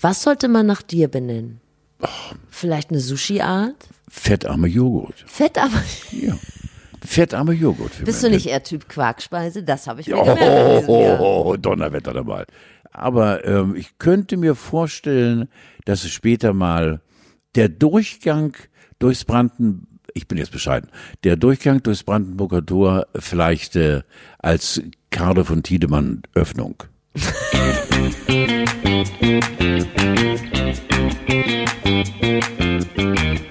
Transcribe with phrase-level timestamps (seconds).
[0.00, 1.60] Was sollte man nach dir benennen?
[2.48, 3.88] Vielleicht eine Sushi-Art?
[4.08, 5.24] Fettarme Joghurt.
[5.26, 5.82] Fettarme.
[6.10, 6.36] Ja.
[7.04, 8.04] Fettarme Joghurt.
[8.04, 9.62] Bist du nicht eher Typ Quarkspeise?
[9.62, 10.40] Das habe ich mir gemerkt.
[10.40, 12.44] in diesem Oh, oh, oh, Donnerwetter dabei.
[12.92, 15.48] Aber ähm, ich könnte mir vorstellen,
[15.84, 17.00] dass es später mal
[17.54, 18.56] der Durchgang
[18.98, 20.90] durchs Branden, ich bin jetzt bescheiden,
[21.24, 24.02] der Durchgang durchs Brandenburger Tor vielleicht äh,
[24.38, 26.82] als Karle von Tiedemann Öffnung.
[27.14, 27.50] Thank
[33.44, 33.49] you.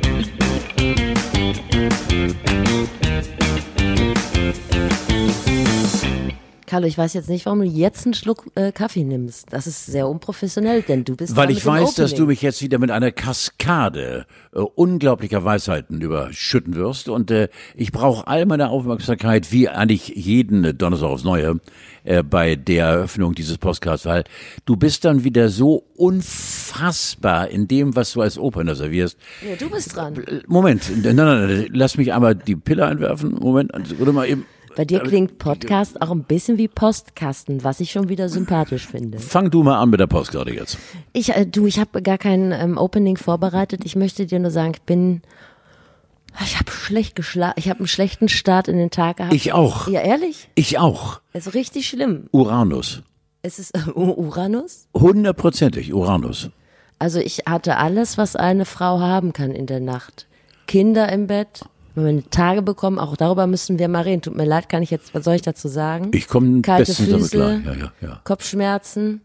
[6.70, 9.48] Carlo, ich weiß jetzt nicht, warum du jetzt einen Schluck äh, Kaffee nimmst.
[9.50, 12.78] Das ist sehr unprofessionell, denn du bist Weil ich weiß, dass du mich jetzt wieder
[12.78, 17.10] mit einer Kaskade äh, unglaublicher Weisheiten überschütten wirst.
[17.10, 21.60] Und äh, ich brauche all meine Aufmerksamkeit, wie eigentlich jeden Donnerstag aufs Neue,
[22.04, 24.24] äh, bei der Eröffnung dieses Podcasts, weil
[24.66, 29.18] du bist dann wieder so unfassbar in dem, was du als Opener servierst.
[29.42, 30.24] Ja, du bist dran.
[30.46, 33.40] Moment, nein, nein, nein, lass mich einmal die Pille einwerfen.
[33.40, 34.46] Moment, oder mal eben.
[34.80, 39.20] Bei dir klingt Podcast auch ein bisschen wie Postkasten, was ich schon wieder sympathisch finde.
[39.20, 40.78] Fang du mal an mit der Postkarte jetzt.
[41.12, 43.82] Ich, äh, du, ich habe gar kein ähm, Opening vorbereitet.
[43.84, 45.22] Ich möchte dir nur sagen, ich bin,
[46.46, 47.56] ich habe schlecht geschlafen.
[47.58, 49.34] Ich habe einen schlechten Start in den Tag gehabt.
[49.34, 49.90] Ich auch.
[49.90, 50.48] Ja, ehrlich?
[50.56, 51.20] Ich auch.
[51.34, 52.30] Es ist richtig schlimm.
[52.32, 53.02] Uranus.
[53.42, 54.88] Es ist äh, Uranus.
[54.94, 56.52] Hundertprozentig Uranus.
[57.00, 60.28] Also ich hatte alles, was eine Frau haben kann in der Nacht.
[60.68, 61.66] Kinder im Bett,
[62.02, 64.22] meine Tage bekommen, auch darüber müssen wir mal reden.
[64.22, 66.12] Tut mir leid, kann ich jetzt, was soll ich dazu sagen?
[66.14, 67.60] Ich komme Kalte Füße, klar.
[67.66, 68.22] Ja, ja, ja.
[68.24, 69.22] Kopfschmerzen.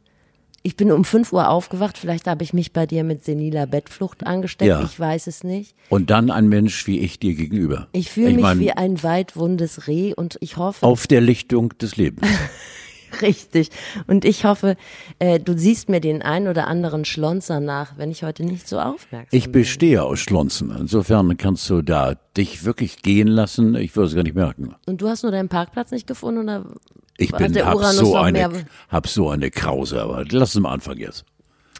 [0.66, 4.26] Ich bin um 5 Uhr aufgewacht, vielleicht habe ich mich bei dir mit seniler Bettflucht
[4.26, 4.82] angesteckt, Ja.
[4.82, 5.74] ich weiß es nicht.
[5.90, 7.88] Und dann ein Mensch wie ich dir gegenüber.
[7.92, 11.96] Ich fühle mich mein, wie ein weitwundes Reh und ich hoffe, auf der Lichtung des
[11.96, 12.26] Lebens.
[13.22, 13.70] richtig,
[14.06, 14.76] und ich hoffe,
[15.18, 18.78] äh, du siehst mir den ein oder anderen Schlonzer nach, wenn ich heute nicht so
[18.78, 19.52] aufmerksam Ich bin.
[19.52, 20.74] bestehe aus Schlonzen.
[20.78, 23.74] Insofern kannst du da dich wirklich gehen lassen.
[23.76, 24.74] Ich würde es gar nicht merken.
[24.86, 26.64] Und du hast nur deinen Parkplatz nicht gefunden oder
[27.16, 31.00] Ich bin, der hab so eine, hab so eine Krause, aber lass uns mal anfangen
[31.00, 31.24] jetzt.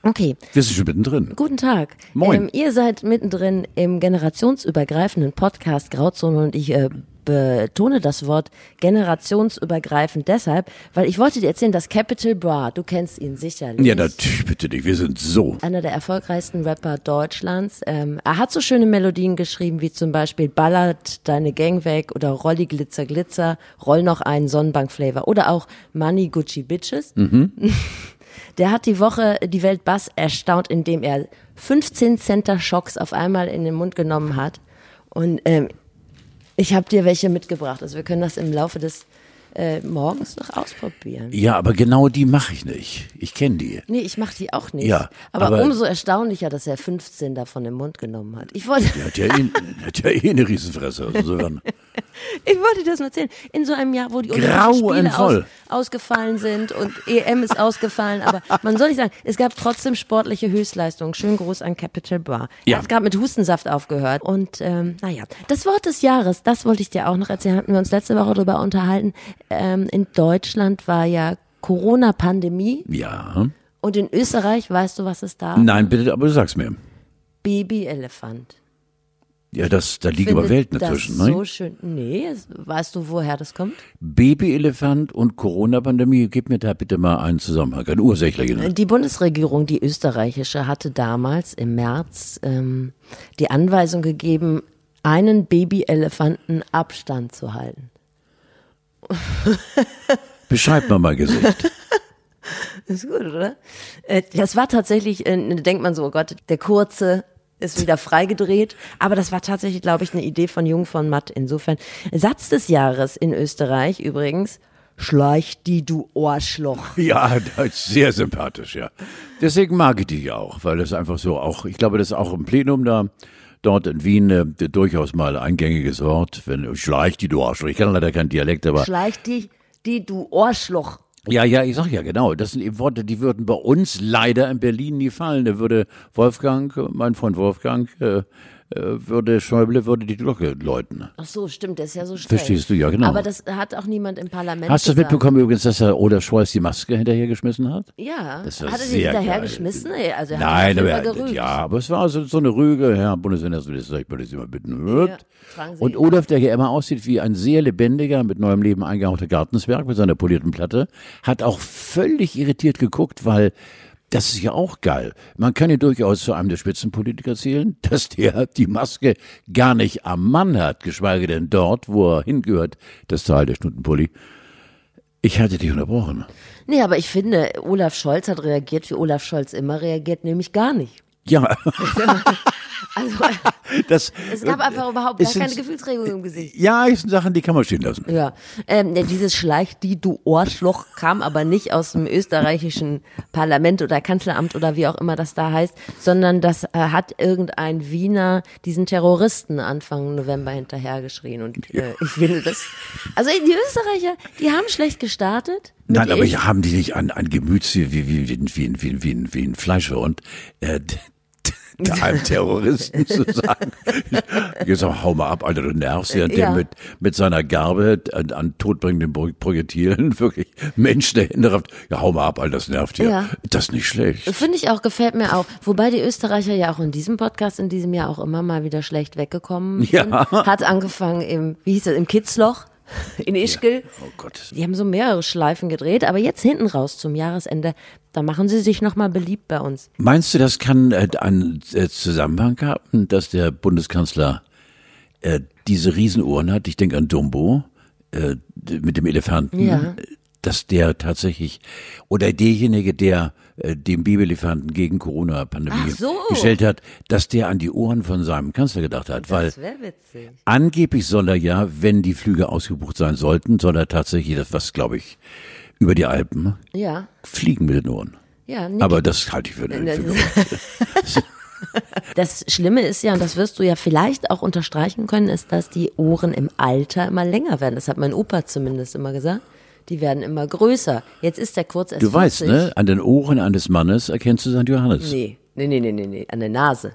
[0.07, 1.33] Okay, Wir sind schon mittendrin.
[1.35, 1.97] Guten Tag.
[2.13, 2.43] Moin.
[2.43, 6.91] Ähm, ihr seid mittendrin im generationsübergreifenden Podcast Grauzone und ich äh,
[7.25, 8.51] betone das Wort
[8.81, 13.87] generationsübergreifend deshalb, weil ich wollte dir erzählen, dass Capital Bra, du kennst ihn sicherlich.
[13.87, 14.85] Ja, natürlich, bitte dich.
[14.85, 15.57] Wir sind so.
[15.63, 17.81] einer der erfolgreichsten Rapper Deutschlands.
[17.87, 22.31] Ähm, er hat so schöne Melodien geschrieben, wie zum Beispiel Ballert deine Gang weg oder
[22.31, 27.15] Rolli Glitzer Glitzer, Roll noch einen Sonnenbank-Flavor oder auch Money Gucci Bitches.
[28.59, 31.27] Der hat die Woche die Welt Bass erstaunt, indem er
[31.57, 34.61] 15 Center Schocks auf einmal in den Mund genommen hat.
[35.11, 35.69] Und ähm,
[36.57, 37.83] ich habe dir welche mitgebracht.
[37.83, 39.07] Also wir können das im Laufe des
[39.57, 41.29] äh, Morgens noch ausprobieren.
[41.33, 43.07] Ja, aber genau die mache ich nicht.
[43.19, 43.83] Ich kenne die.
[43.87, 44.87] Nee, ich mache die auch nicht.
[44.87, 48.49] Ja, aber, aber- umso erstaunlicher, dass er 15 davon im Mund genommen hat.
[48.53, 49.45] Ich wollte, Der hat ja eh,
[49.87, 51.11] hat ja eh eine Riesenfresse.
[51.15, 51.39] Also.
[52.45, 53.29] ich wollte dir das nur erzählen.
[53.53, 58.23] In so einem Jahr, wo die Olympischen Spiele aus, ausgefallen sind und EM ist ausgefallen,
[58.23, 61.15] aber man soll nicht sagen, es gab trotzdem sportliche Höchstleistungen.
[61.15, 62.49] Schönen Gruß an Capital Bra.
[62.65, 62.79] Ja.
[62.79, 64.23] Hat gerade mit Hustensaft aufgehört.
[64.23, 67.73] Und ähm, naja, das Wort des Jahres, das wollte ich dir auch noch erzählen, hatten
[67.73, 69.13] wir uns letzte Woche darüber unterhalten.
[69.51, 73.47] Ähm, in Deutschland war ja Corona-Pandemie Ja.
[73.81, 75.57] und in Österreich, weißt du, was es da?
[75.57, 76.75] Nein, bitte, aber du sagst mir.
[77.43, 78.57] Babyelefant.
[79.55, 81.25] Ja, das, da liegen aber Welten das dazwischen, ne?
[81.27, 81.77] so schön.
[81.81, 83.75] Nee, weißt du, woher das kommt?
[84.01, 88.75] Babyelefant und Corona-Pandemie, gib mir da bitte mal einen Zusammenhang, einen ursächlichen.
[88.75, 92.93] Die Bundesregierung, die österreichische, hatte damals im März ähm,
[93.39, 94.63] die Anweisung gegeben,
[95.05, 97.91] einen Babyelefanten Abstand zu halten.
[100.49, 101.71] Beschreib mal mein Gesicht.
[102.87, 103.57] Das ist gut, oder?
[104.05, 107.25] Äh, Das war tatsächlich, äh, denkt man so, oh Gott, der kurze
[107.61, 108.77] ist wieder freigedreht.
[108.99, 111.31] Aber das war tatsächlich, glaube ich, eine Idee von Jung von Matt.
[111.31, 111.77] Insofern,
[112.13, 114.61] Satz des Jahres in Österreich übrigens,
[114.97, 116.85] schleich die, du Ohrschloch.
[116.97, 118.91] Ja, das ist sehr sympathisch, ja.
[119.41, 122.33] Deswegen mag ich dich auch, weil das einfach so auch, ich glaube, das ist auch
[122.33, 123.07] im Plenum da,
[123.63, 127.69] dort in Wien, äh, durchaus mal ein gängiges Wort, wenn, schleicht die du Arschloch.
[127.69, 129.51] Ich kann leider keinen Dialekt, aber, Schleich die,
[129.87, 131.01] die, du Ohrschloch.
[131.29, 134.51] Ja, ja, ich sag ja genau, das sind eben Worte, die würden bei uns leider
[134.51, 135.45] in Berlin nie fallen.
[135.45, 138.23] Da würde Wolfgang, mein Freund Wolfgang, äh, äh,
[138.75, 141.09] würde Schäuble, würde die Glocke läuten.
[141.17, 142.39] Ach so, stimmt, der ist ja so streng.
[142.39, 143.09] Verstehst du, ja, genau.
[143.09, 145.13] Aber das hat auch niemand im Parlament Hast du das gesagt.
[145.13, 147.93] mitbekommen übrigens, dass er Olaf Scholz die Maske hinterhergeschmissen hat?
[147.97, 148.43] Ja.
[148.45, 149.43] Das war hat er die sehr hinterher geil.
[149.43, 149.91] geschmissen?
[149.97, 151.33] Nee, Also er Nein, hat aber, gerügt.
[151.33, 155.07] ja, aber es war so, so eine Rüge, Herr Bundesminister, ich würde Sie mal bitten.
[155.07, 155.19] Ja,
[155.75, 155.97] Sie Und.
[155.97, 159.97] Olaf, der ja immer aussieht wie ein sehr lebendiger, mit neuem Leben eingehauchter Gartensberg mit
[159.97, 160.89] seiner polierten Platte,
[161.23, 163.53] hat auch völlig irritiert geguckt, weil
[164.15, 165.13] Das ist ja auch geil.
[165.37, 169.15] Man kann ja durchaus zu einem der Spitzenpolitiker zählen, dass der die Maske
[169.53, 172.79] gar nicht am Mann hat, geschweige denn dort, wo er hingehört,
[173.09, 174.11] das Teil der Schnuttenpulli.
[175.21, 176.25] Ich hatte dich unterbrochen.
[176.69, 180.75] Nee, aber ich finde, Olaf Scholz hat reagiert, wie Olaf Scholz immer reagiert, nämlich gar
[180.75, 181.04] nicht.
[181.27, 181.57] Ja.
[182.95, 183.17] Also,
[183.89, 186.55] das, es gab einfach überhaupt gar keine Gefühlsregung im Gesicht.
[186.57, 188.05] Ja, es sind Sachen, die kann man stehen lassen.
[188.09, 188.35] Ja,
[188.69, 194.01] ähm, ja, dieses Schleich, die du Ohrschloch, kam aber nicht aus dem österreichischen Parlament oder
[194.01, 198.87] Kanzleramt oder wie auch immer das da heißt, sondern das äh, hat irgendein Wiener diesen
[198.87, 201.43] Terroristen Anfang November hinterhergeschrien.
[201.43, 202.65] Und äh, ich finde das,
[203.17, 205.73] also die Österreicher, die haben schlecht gestartet.
[205.87, 209.03] Nein, aber ich- haben die nicht ein, ein Gemüts wie, wie, wie, wie, wie, wie,
[209.03, 210.21] wie, wie ein Fleischhund,
[210.61, 210.81] äh,
[211.79, 213.73] d- d- einem Terroristen zu sagen,
[214.67, 216.51] jetzt sag, hau mal ab, Alter, du nervst ja, der Ja.
[216.53, 216.69] mit,
[217.01, 222.27] mit seiner Garbe an, an todbringenden Pro- Projektilen wirklich Menschen dahinter rafft, ja, hau mal
[222.27, 223.09] ab, Alter, das nervt hier.
[223.11, 223.29] Ja.
[223.51, 224.29] Das ist nicht schlecht.
[224.35, 225.47] Finde ich auch, gefällt mir auch.
[225.63, 228.83] Wobei die Österreicher ja auch in diesem Podcast in diesem Jahr auch immer mal wieder
[228.83, 230.03] schlecht weggekommen Ja.
[230.03, 230.15] sind.
[230.47, 232.67] Hat angefangen im, wie hieß es, im Kitzloch
[233.25, 233.83] in Ischgl.
[234.01, 234.53] Oh Gott.
[234.55, 237.75] Die haben so mehrere Schleifen gedreht, aber jetzt hinten raus zum Jahresende,
[238.13, 239.91] da machen sie sich nochmal beliebt bei uns.
[239.97, 244.43] Meinst du, das kann äh, einen äh, Zusammenhang haben, dass der Bundeskanzler
[245.21, 246.69] äh, diese Riesenuhren hat?
[246.69, 247.65] Ich denke an Dumbo
[248.63, 249.59] mit dem Elefanten.
[249.59, 249.97] Ja.
[250.45, 251.61] Dass der tatsächlich
[252.09, 256.15] oder derjenige, der äh, den Babyelefanten gegen Corona-Pandemie so.
[256.29, 259.81] gestellt hat, dass der an die Ohren von seinem Kanzler gedacht hat, weil Das wäre
[259.81, 260.31] witzig.
[260.45, 264.73] angeblich soll er ja, wenn die Flüge ausgebucht sein sollten, soll er tatsächlich das, was
[264.73, 265.19] glaube ich,
[265.79, 268.17] über die Alpen Ja, fliegen mit den Ohren.
[268.47, 268.69] ja.
[268.69, 268.83] Niki.
[268.83, 271.23] Aber das halte ich für eine für
[272.15, 275.71] Das Schlimme ist ja, und das wirst du ja vielleicht auch unterstreichen können, ist, dass
[275.71, 277.75] die Ohren im Alter immer länger werden.
[277.75, 279.41] Das hat mein Opa zumindest immer gesagt.
[279.89, 281.03] Die werden immer größer.
[281.21, 282.55] Jetzt ist der kurz erst Du weißt, 40.
[282.55, 282.73] ne?
[282.77, 284.69] An den Ohren eines Mannes erkennst du St.
[284.69, 285.11] Johannes.
[285.11, 286.93] Nee, nee, nee, nee, nee, nee, an der Nase.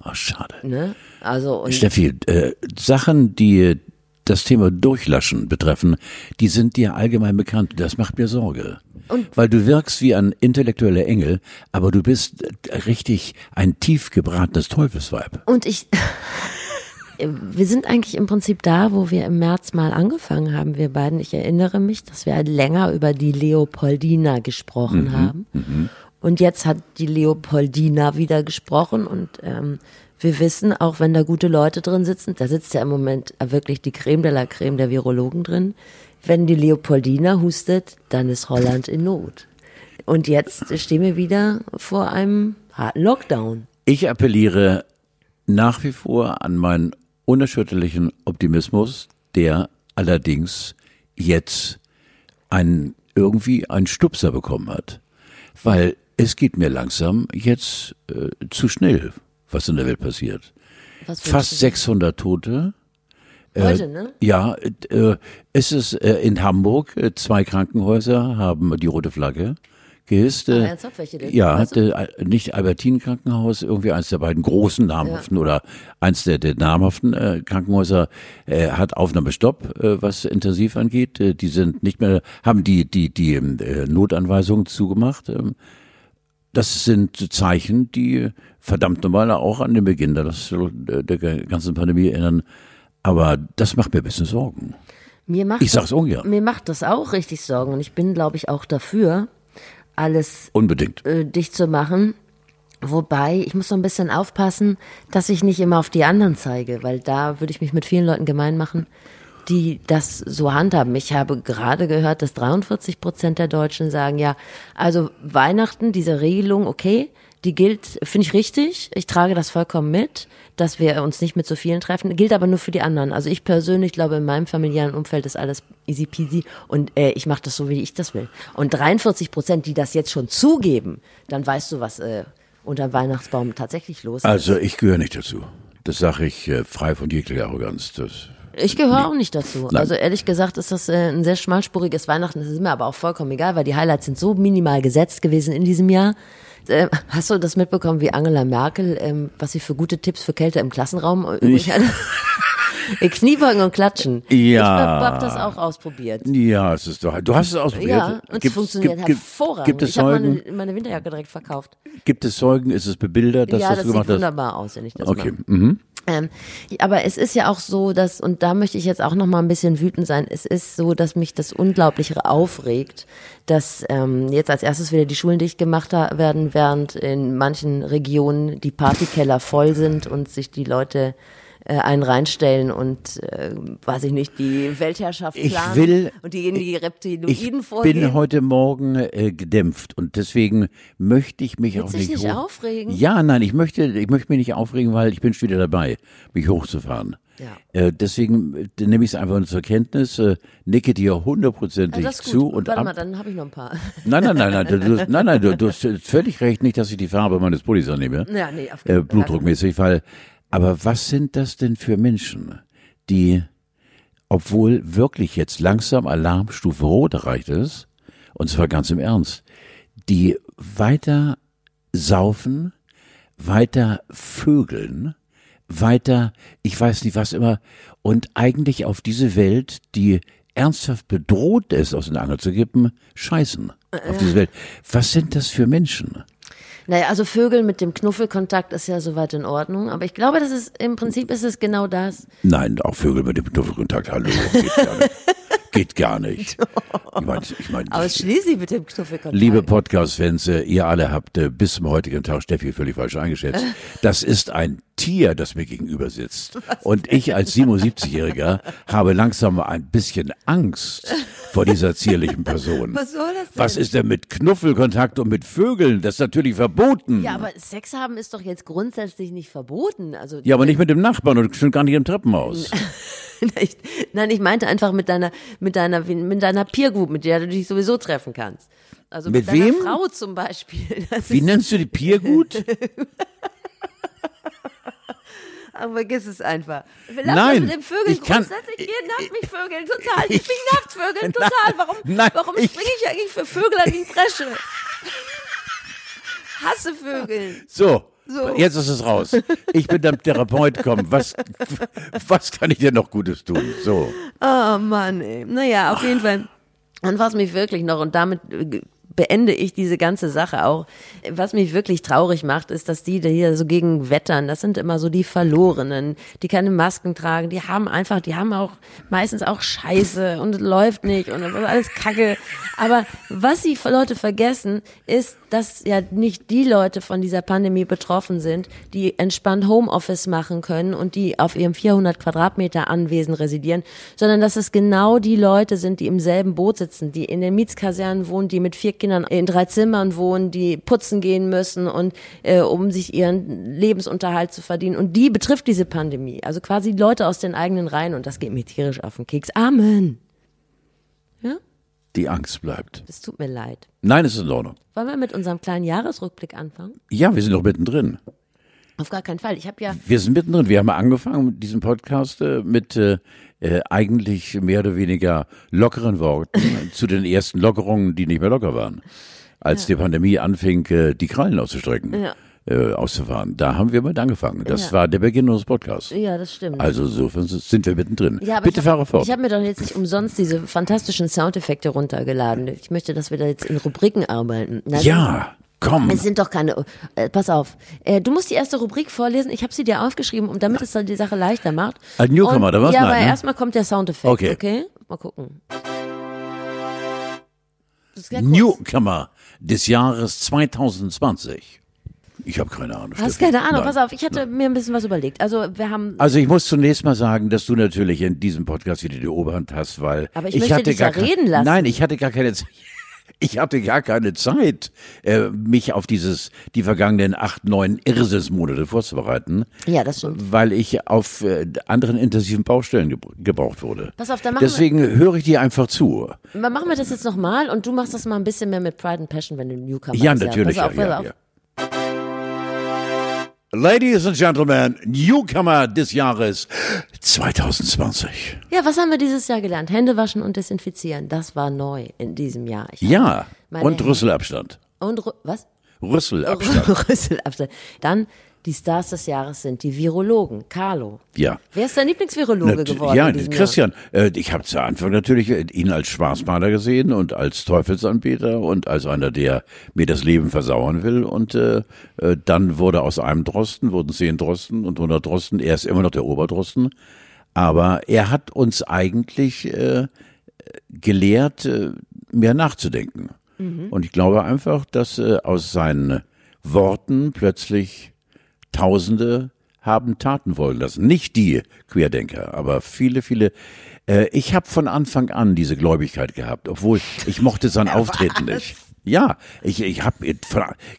[0.00, 0.54] Ach, schade.
[0.62, 0.94] Ne?
[1.20, 3.80] Also, und Steffi, äh, Sachen, die
[4.24, 5.96] das Thema Durchlaschen betreffen,
[6.40, 7.74] die sind dir allgemein bekannt.
[7.76, 8.78] Das macht mir Sorge.
[9.34, 11.40] Weil du wirkst wie ein intellektueller Engel,
[11.70, 12.44] aber du bist
[12.86, 15.42] richtig ein tief gebratenes Teufelsweib.
[15.46, 15.86] Und ich,
[17.18, 21.20] wir sind eigentlich im Prinzip da, wo wir im März mal angefangen haben, wir beiden.
[21.20, 25.46] Ich erinnere mich, dass wir länger über die Leopoldina gesprochen haben.
[26.20, 29.78] Und jetzt hat die Leopoldina wieder gesprochen und ähm,
[30.18, 33.82] wir wissen, auch wenn da gute Leute drin sitzen, da sitzt ja im Moment wirklich
[33.82, 35.74] die Creme de la Creme der Virologen drin.
[36.24, 39.46] Wenn die Leopoldina hustet, dann ist Holland in Not.
[40.06, 43.66] Und jetzt stehen wir wieder vor einem harten Lockdown.
[43.84, 44.84] Ich appelliere
[45.46, 46.92] nach wie vor an meinen
[47.26, 50.74] unerschütterlichen Optimismus, der allerdings
[51.14, 51.78] jetzt
[52.48, 55.00] einen, irgendwie einen Stupser bekommen hat.
[55.62, 59.12] Weil es geht mir langsam jetzt äh, zu schnell,
[59.50, 60.54] was in der Welt passiert.
[61.06, 62.74] Fast 600 Tote.
[63.58, 64.12] Heute, ne?
[64.20, 64.54] Ja,
[64.90, 65.16] äh,
[65.52, 69.56] es ist äh, in Hamburg, äh, zwei Krankenhäuser haben die rote Flagge
[70.06, 70.48] gehisst.
[70.48, 70.76] Ah,
[71.30, 71.92] ja, Weißt du?
[71.94, 75.62] äh, nicht Albertin Krankenhaus, irgendwie eins der beiden großen namhaften oder
[76.00, 78.08] eins der, der namhaften äh, Krankenhäuser
[78.46, 81.20] äh, hat Aufnahmestopp, äh, was intensiv angeht.
[81.20, 85.28] Äh, die sind nicht mehr, haben die die die ähm, äh, Notanweisungen zugemacht.
[85.28, 85.54] Ähm,
[86.52, 88.30] das sind Zeichen, die
[88.60, 90.32] verdammt normal auch an den Beginn der,
[91.02, 92.42] der ganzen Pandemie erinnern.
[93.02, 94.74] Aber das macht mir ein bisschen Sorgen.
[95.26, 96.28] Mir macht Ich sag's das, ungern.
[96.28, 99.28] Mir macht das auch richtig Sorgen und ich bin, glaube ich, auch dafür,
[99.96, 101.04] alles Unbedingt.
[101.06, 102.14] äh, dicht zu machen.
[102.82, 104.76] Wobei, ich muss so ein bisschen aufpassen,
[105.10, 108.04] dass ich nicht immer auf die anderen zeige, weil da würde ich mich mit vielen
[108.04, 108.86] Leuten gemein machen,
[109.48, 110.94] die das so handhaben.
[110.94, 114.36] Ich habe gerade gehört, dass 43 Prozent der Deutschen sagen, ja,
[114.74, 117.10] also Weihnachten, diese Regelung, okay,
[117.46, 118.90] die gilt, finde ich richtig.
[118.94, 120.26] Ich trage das vollkommen mit,
[120.56, 122.16] dass wir uns nicht mit so vielen treffen.
[122.16, 123.12] Gilt aber nur für die anderen.
[123.12, 127.26] Also ich persönlich glaube, in meinem familiären Umfeld ist alles easy peasy und äh, ich
[127.26, 128.28] mache das so, wie ich das will.
[128.54, 132.24] Und 43 Prozent, die das jetzt schon zugeben, dann weißt du, was äh,
[132.64, 134.24] unter dem Weihnachtsbaum tatsächlich los ist.
[134.24, 135.44] Also ich gehöre nicht dazu.
[135.84, 137.92] Das sage ich äh, frei von jeglicher Arroganz.
[137.92, 139.68] Das, Ich gehöre auch nicht dazu.
[139.70, 139.76] Nein.
[139.76, 142.40] Also ehrlich gesagt ist das äh, ein sehr schmalspuriges Weihnachten.
[142.40, 145.54] Das ist mir aber auch vollkommen egal, weil die Highlights sind so minimal gesetzt gewesen
[145.54, 146.16] in diesem Jahr.
[146.68, 150.32] Äh, hast du das mitbekommen, wie Angela Merkel, ähm, was sie für gute Tipps für
[150.32, 151.84] Kälte im Klassenraum übrig hatte?
[153.00, 154.22] Äh, Kniebeugen und Klatschen.
[154.28, 154.36] Ja.
[154.36, 156.22] Ich hab, hab das auch ausprobiert.
[156.26, 157.20] ja, es ist doch.
[157.20, 157.90] Du hast es ausprobiert.
[157.98, 159.66] Ja, und es funktioniert gibt, hervorragend.
[159.66, 160.40] Gibt es ich habe Zeugen?
[160.44, 161.76] meine, meine Winterjacke direkt verkauft.
[162.04, 162.70] Gibt es Zeugen?
[162.70, 164.18] Ist es bebildert, dass ja, das das du gemacht sieht hast?
[164.18, 165.32] wunderbar aus, wenn ich das Okay.
[165.32, 165.42] mache.
[165.46, 165.80] Mhm.
[166.06, 166.28] Ähm,
[166.78, 169.40] aber es ist ja auch so, dass, und da möchte ich jetzt auch noch mal
[169.40, 173.06] ein bisschen wütend sein, es ist so, dass mich das Unglaublichere aufregt,
[173.46, 178.60] dass ähm, jetzt als erstes wieder die Schulen dicht gemacht werden, während in manchen Regionen
[178.60, 181.14] die Partykeller voll sind und sich die Leute
[181.68, 183.54] äh, einen reinstellen und, äh,
[183.84, 188.00] weiß ich nicht, die Weltherrschaft Ich planen will- und die in die Reptiloiden Ich vorgehen.
[188.00, 190.68] bin heute Morgen äh, gedämpft und deswegen
[190.98, 192.92] möchte ich mich auch Willst dich nicht, nicht aufregen?
[192.94, 195.96] Ja, nein, ich möchte, ich möchte mich nicht aufregen, weil ich bin schon wieder dabei,
[196.32, 197.16] mich hochzufahren.
[197.38, 197.56] Ja.
[197.78, 202.10] Äh, deswegen äh, nehme ich es einfach nur zur Kenntnis, äh, nicke dir hundertprozentig ja,
[202.12, 202.84] zu und Warte ab.
[202.86, 203.72] mal, dann habe ich noch ein paar.
[204.06, 206.96] Nein, nein, nein, nein, du, nein, nein, du, du hast völlig recht, nicht, dass ich
[206.96, 210.02] die Farbe meines Pullis annehme, Ja, nee, auf äh, blutdruckmäßig, weil,
[210.50, 212.60] aber was sind das denn für Menschen,
[213.10, 213.42] die,
[214.28, 217.88] obwohl wirklich jetzt langsam Alarmstufe Rot erreicht ist,
[218.34, 219.44] und zwar ganz im Ernst,
[220.08, 221.38] die weiter
[221.92, 222.72] saufen,
[223.36, 225.14] weiter vögeln,
[225.68, 227.60] weiter, ich weiß nicht was immer,
[228.02, 230.20] und eigentlich auf diese Welt, die
[230.54, 233.72] ernsthaft bedroht ist, aus den Angeln zu kippen, scheißen.
[233.90, 234.50] Auf diese Welt.
[234.90, 236.24] Was sind das für Menschen?
[236.88, 240.50] Naja, also Vögel mit dem Knuffelkontakt ist ja soweit in Ordnung, aber ich glaube, das
[240.50, 242.26] ist im Prinzip ist es genau das.
[242.42, 244.28] Nein, auch Vögel mit dem Knuffelkontakt, hallo,
[245.76, 246.58] geht gar nicht.
[246.58, 247.16] Geht gar nicht.
[247.18, 249.34] Ich meine, ich mein, Ausschließlich mit dem Knuffelkontakt.
[249.34, 253.64] liebe Podcast-Fans, äh, ihr alle habt äh, bis zum heutigen Tag Steffi völlig falsch eingeschätzt.
[254.02, 256.58] Das ist ein Tier, das mir gegenüber sitzt.
[256.82, 261.14] Und ich als 77-Jähriger habe langsam ein bisschen Angst
[261.52, 262.94] vor dieser zierlichen Person.
[262.94, 263.58] Was soll das denn?
[263.58, 266.00] Was ist denn mit Knuffelkontakt und mit Vögeln?
[266.00, 267.22] Das ist natürlich verboten.
[267.22, 270.14] Ja, aber Sex haben ist doch jetzt grundsätzlich nicht verboten.
[270.14, 272.70] Also Ja, aber nicht mit dem Nachbarn und schon gar nicht im Treppenhaus.
[273.60, 273.76] ich,
[274.12, 277.48] nein, ich meinte einfach mit deiner mit deiner mit deiner Peer Group, mit der du
[277.48, 278.68] dich sowieso treffen kannst.
[279.08, 279.74] Also mit, Mit deiner wem?
[279.82, 281.06] Frau zum Beispiel.
[281.10, 282.56] Das Wie nennst du die Piergut?
[285.72, 286.84] aber vergiss es einfach.
[287.08, 288.80] Lass Nein, mit dem Vögeln ich kann- grundsätzlich.
[288.88, 290.24] Ihr nervt mich Vögeln total.
[290.28, 291.74] Ich, mich nervt Vögeln total.
[291.76, 294.46] Warum, Nein, warum ich- springe ich eigentlich für Vögel an die Bresche?
[296.64, 297.62] Hasse Vögel.
[297.68, 298.56] So, So.
[298.56, 299.36] jetzt ist es raus.
[299.72, 301.34] Ich bin der Therapeut, komm, was,
[302.28, 303.62] was kann ich dir noch Gutes tun?
[303.84, 304.12] So.
[304.40, 305.44] Oh Mann, ey.
[305.44, 306.48] Naja, auf jeden Fall.
[307.02, 308.80] Und was mich wirklich noch, und damit äh,
[309.16, 310.86] beende ich diese ganze Sache auch,
[311.30, 314.78] was mich wirklich traurig macht, ist, dass die, die hier so gegen wettern, das sind
[314.78, 318.72] immer so die Verlorenen, die keine Masken tragen, die haben einfach, die haben auch
[319.08, 322.36] meistens auch Scheiße und es läuft nicht und alles Kacke.
[322.76, 328.40] Aber was die Leute vergessen, ist, dass ja nicht die Leute von dieser Pandemie betroffen
[328.40, 333.82] sind, die entspannt Homeoffice machen können und die auf ihrem 400 Quadratmeter Anwesen residieren,
[334.16, 337.54] sondern dass es genau die Leute sind, die im selben Boot sitzen, die in den
[337.54, 342.14] Mietskasernen wohnen, die mit vier Kindern in drei Zimmern wohnen, die putzen gehen müssen und
[342.42, 344.96] äh, um sich ihren Lebensunterhalt zu verdienen.
[344.96, 346.42] Und die betrifft diese Pandemie.
[346.42, 349.50] Also quasi Leute aus den eigenen Reihen und das geht mir tierisch auf den Keks.
[349.54, 350.18] Amen.
[351.42, 351.56] Ja,
[352.16, 353.04] Die Angst bleibt.
[353.06, 353.86] es tut mir leid.
[354.02, 354.76] Nein, es ist in Ordnung.
[354.94, 356.94] Wollen wir mit unserem kleinen Jahresrückblick anfangen?
[357.10, 358.18] Ja, wir sind noch mittendrin.
[358.96, 359.58] Auf gar keinen Fall.
[359.58, 360.68] Ich habe ja Wir sind mittendrin.
[360.70, 363.18] Wir haben angefangen mit diesem Podcast äh, mit äh,
[363.60, 368.74] äh, eigentlich mehr oder weniger lockeren Worten zu den ersten Lockerungen, die nicht mehr locker
[368.74, 369.02] waren.
[369.60, 372.34] Als die Pandemie anfing, äh, die Krallen auszustrecken, Ja.
[372.68, 373.56] Äh, auszufahren.
[373.56, 374.64] Da haben wir mit angefangen.
[374.64, 374.92] Das Ja.
[374.92, 376.10] war der Beginn unseres Podcasts.
[376.10, 376.80] Ja, das stimmt.
[376.80, 378.40] Also insofern sind wir mittendrin.
[378.42, 379.24] ja, Bitte fahre fort.
[379.24, 382.66] Ich habe mir doch jetzt nicht umsonst diese fantastischen Soundeffekte runtergeladen.
[382.68, 384.82] Ich möchte, dass wir da jetzt in Rubriken arbeiten.
[384.84, 386.10] Na, ja, komm.
[386.10, 386.84] Es sind doch keine.
[387.14, 387.76] Äh, pass auf.
[388.04, 389.50] Äh, du musst die erste Rubrik vorlesen.
[389.52, 391.96] Ich habe sie dir aufgeschrieben, um damit es dann die Sache leichter macht.
[392.18, 392.92] Ein Newcomer, oder was?
[392.94, 393.26] Ja, Nein, aber ne?
[393.26, 394.32] erstmal kommt der Soundeffekt.
[394.32, 394.52] Okay.
[394.52, 394.84] Okay.
[395.08, 395.60] Mal gucken.
[398.40, 399.30] Newcomer
[399.60, 401.80] des Jahres 2020.
[402.48, 403.12] Ich habe keine Ahnung.
[403.18, 403.52] Hast Steffi.
[403.52, 403.84] keine Ahnung, Nein.
[403.84, 405.40] pass auf, ich hatte mir ein bisschen was überlegt.
[405.40, 409.02] Also wir haben Also ich muss zunächst mal sagen, dass du natürlich in diesem Podcast
[409.02, 411.64] wieder die Oberhand hast, weil Aber ich möchte hatte dich gar ja reden lassen.
[411.64, 412.68] Nein, ich hatte gar keine Zeit.
[413.38, 419.64] Ich hatte gar keine Zeit, äh, mich auf dieses die vergangenen acht, neun Irrsinnsmonate vorzubereiten,
[419.86, 420.52] Ja, das stimmt.
[420.52, 424.12] weil ich auf äh, anderen intensiven Baustellen gebr- gebraucht wurde.
[424.16, 426.30] Pass auf, dann machen wir- Deswegen höre ich dir einfach zu.
[426.54, 429.18] Machen wir das jetzt nochmal und du machst das mal ein bisschen mehr mit Pride
[429.18, 430.44] and Passion, wenn du Newcomer Ja, bist.
[430.44, 430.76] natürlich.
[430.76, 431.24] Pass auf, ja, pass ja, auf.
[431.26, 431.32] ja.
[433.72, 436.68] Ladies and Gentlemen, Newcomer des Jahres
[437.20, 438.58] 2020.
[438.70, 439.90] Ja, was haben wir dieses Jahr gelernt?
[439.90, 441.28] Hände waschen und desinfizieren.
[441.28, 442.86] Das war neu in diesem Jahr.
[442.92, 444.00] Ich Ja, und.
[444.04, 444.78] Rüsselabstand.
[445.00, 445.66] Und was?
[446.00, 447.08] Rüsselabstand.
[447.08, 447.70] Rüsselabstand.
[448.00, 448.28] Dann
[448.66, 450.64] die Stars des Jahres sind die Virologen.
[450.68, 451.20] Carlo.
[451.36, 451.60] Ja.
[451.72, 453.16] Wer ist dein Lieblingsvirologe geworden?
[453.16, 453.92] Ja, Christian.
[454.12, 458.88] Äh, ich habe zu Anfang natürlich äh, ihn als Schwarzmaler gesehen und als Teufelsanbeter und
[458.88, 459.62] als einer, der
[459.94, 461.22] mir das Leben versauern will.
[461.22, 461.82] Und äh,
[462.16, 465.60] äh, dann wurde aus einem Drosten, wurden zehn Drosten und 100 Drosten.
[465.60, 466.90] Er ist immer noch der Oberdrosten.
[467.54, 470.08] Aber er hat uns eigentlich äh,
[470.90, 471.92] gelehrt, äh,
[472.32, 473.30] mehr nachzudenken.
[473.58, 476.20] Und ich glaube einfach, dass äh, aus seinen
[476.62, 478.12] Worten plötzlich
[478.76, 481.06] Tausende haben Taten wollen lassen.
[481.06, 483.52] Nicht die Querdenker, aber viele, viele.
[484.06, 488.76] Äh, ich habe von Anfang an diese Gläubigkeit gehabt, obwohl ich mochte sein Auftreten nicht.
[489.08, 490.34] Ja, ich, ich habe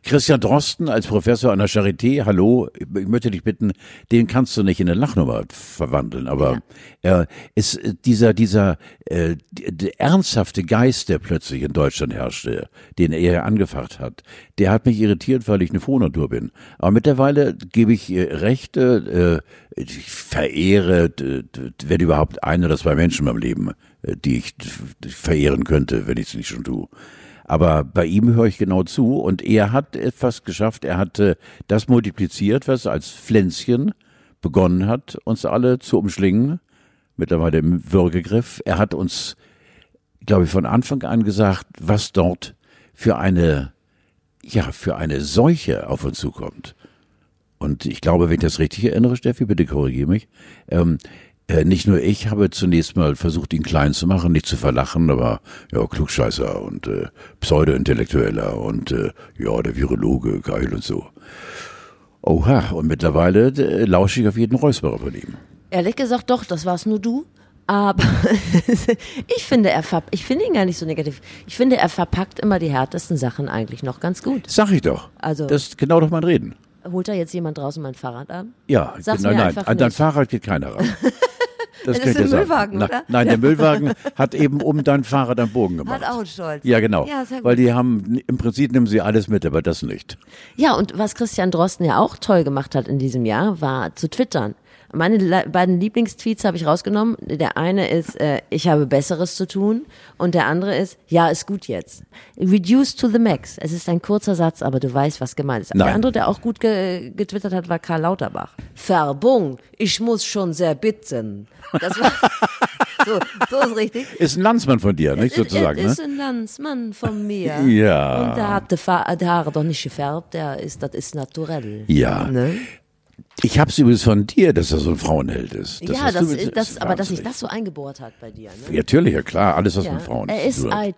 [0.02, 3.74] Christian Drosten als Professor an der Charité, hallo, ich möchte dich bitten,
[4.14, 6.62] den kannst du nicht in eine Lachnummer verwandeln, aber
[7.02, 9.36] äh, ist äh, dieser dieser äh,
[9.98, 14.24] ernsthafte Geist, der plötzlich in Deutschland herrschte, den er angefacht hat,
[14.58, 16.52] der hat mich irritiert, weil ich eine Frohnatur bin.
[16.80, 19.42] Aber mittlerweile gebe ich ihr recht, äh,
[19.76, 21.12] ich verehre,
[21.86, 23.72] wenn überhaupt ein oder zwei Menschen in meinem Leben,
[24.04, 24.56] äh, die ich
[25.06, 26.88] verehren könnte, wenn ich es nicht schon tue.
[27.48, 30.84] Aber bei ihm höre ich genau zu und er hat etwas geschafft.
[30.84, 31.36] Er hat äh,
[31.68, 33.94] das multipliziert, was als Pflänzchen
[34.42, 36.60] begonnen hat, uns alle zu umschlingen.
[37.16, 38.62] Mittlerweile im Würgegriff.
[38.66, 39.38] Er hat uns,
[40.26, 42.54] glaube ich, von Anfang an gesagt, was dort
[42.94, 43.72] für eine,
[44.44, 46.76] ja, für eine Seuche auf uns zukommt.
[47.60, 50.28] Und ich glaube, wenn ich das richtig erinnere, Steffi, bitte korrigiere mich,
[50.68, 50.98] ähm,
[51.48, 55.10] äh, nicht nur ich habe zunächst mal versucht, ihn klein zu machen, nicht zu verlachen,
[55.10, 55.40] aber
[55.72, 57.08] ja, Klugscheißer und äh,
[57.40, 61.06] Pseudo-Intellektueller und äh, ja, der Virologe, geil und so.
[62.22, 65.36] Oha, und mittlerweile äh, lausche ich auf jeden Räusperer von ihm.
[65.70, 67.26] Ehrlich gesagt, doch, das war's nur du.
[67.70, 68.04] Aber
[69.36, 71.22] ich finde, er verp ich finde ihn gar nicht so negativ.
[71.48, 74.50] Ich finde, er verpackt immer die härtesten Sachen eigentlich noch ganz gut.
[74.50, 75.10] Sag ich doch.
[75.20, 76.56] Also- Das ist genau doch mein Reden.
[76.90, 78.54] Holt da jetzt jemand draußen mein Fahrrad an?
[78.68, 79.92] Ja, Sag's mir nein, an dein.
[79.92, 80.86] Fahrrad geht keiner ran.
[81.86, 82.30] Das, Das ist sagen.
[82.32, 83.04] Müllwagen, Na, oder?
[83.08, 86.02] Nein, der Müllwagen hat eben um dein Fahrrad einen Bogen gemacht.
[86.02, 86.64] Hat auch Stolz.
[86.64, 87.06] Ja, genau.
[87.08, 87.46] Ja, sehr gut.
[87.46, 90.18] Weil die haben, im Prinzip nehmen sie alles mit, aber das nicht.
[90.56, 94.10] Ja, und was Christian Drosten ja auch toll gemacht hat in diesem Jahr, war zu
[94.10, 94.56] twittern.
[94.94, 97.18] Meine beiden Lieblingstweets habe ich rausgenommen.
[97.20, 99.86] Der eine ist, äh, ich habe Besseres zu tun.
[100.18, 102.04] Und der andere ist, ja, ist gut jetzt.
[102.38, 103.58] Reduce to the max.
[103.58, 105.76] Es ist ein kurzer Satz, aber du weißt, was gemeint ist.
[105.76, 105.88] Nein.
[105.88, 108.56] Der andere, der auch gut ge getwittert hat, war Karl Lauterbach.
[108.74, 111.48] Verbung, ich muss schon sehr bitten.
[111.80, 112.12] Das war,
[113.06, 113.20] so,
[113.50, 114.20] so ist richtig.
[114.20, 115.92] Ist ein Landsmann von dir, nicht sozusagen, Es ne?
[115.92, 117.62] ist ein Landsmann von mir.
[117.62, 118.30] Ja.
[118.30, 121.84] Und der hat die Haare doch nicht gefärbt, der ist, das ist naturell.
[121.88, 122.28] Ja.
[122.28, 122.58] Ne?
[123.44, 125.82] Ich hab's übrigens von dir, dass er so ein Frauenheld ist.
[125.88, 128.50] ja, hast das du- ist, das, aber dass sich das so eingebohrt hat bei dir.
[128.50, 128.56] Ne?
[128.72, 129.94] Ja, natürlich, ja klar, alles was Ja.
[129.94, 130.90] mit Frauen Er ist ein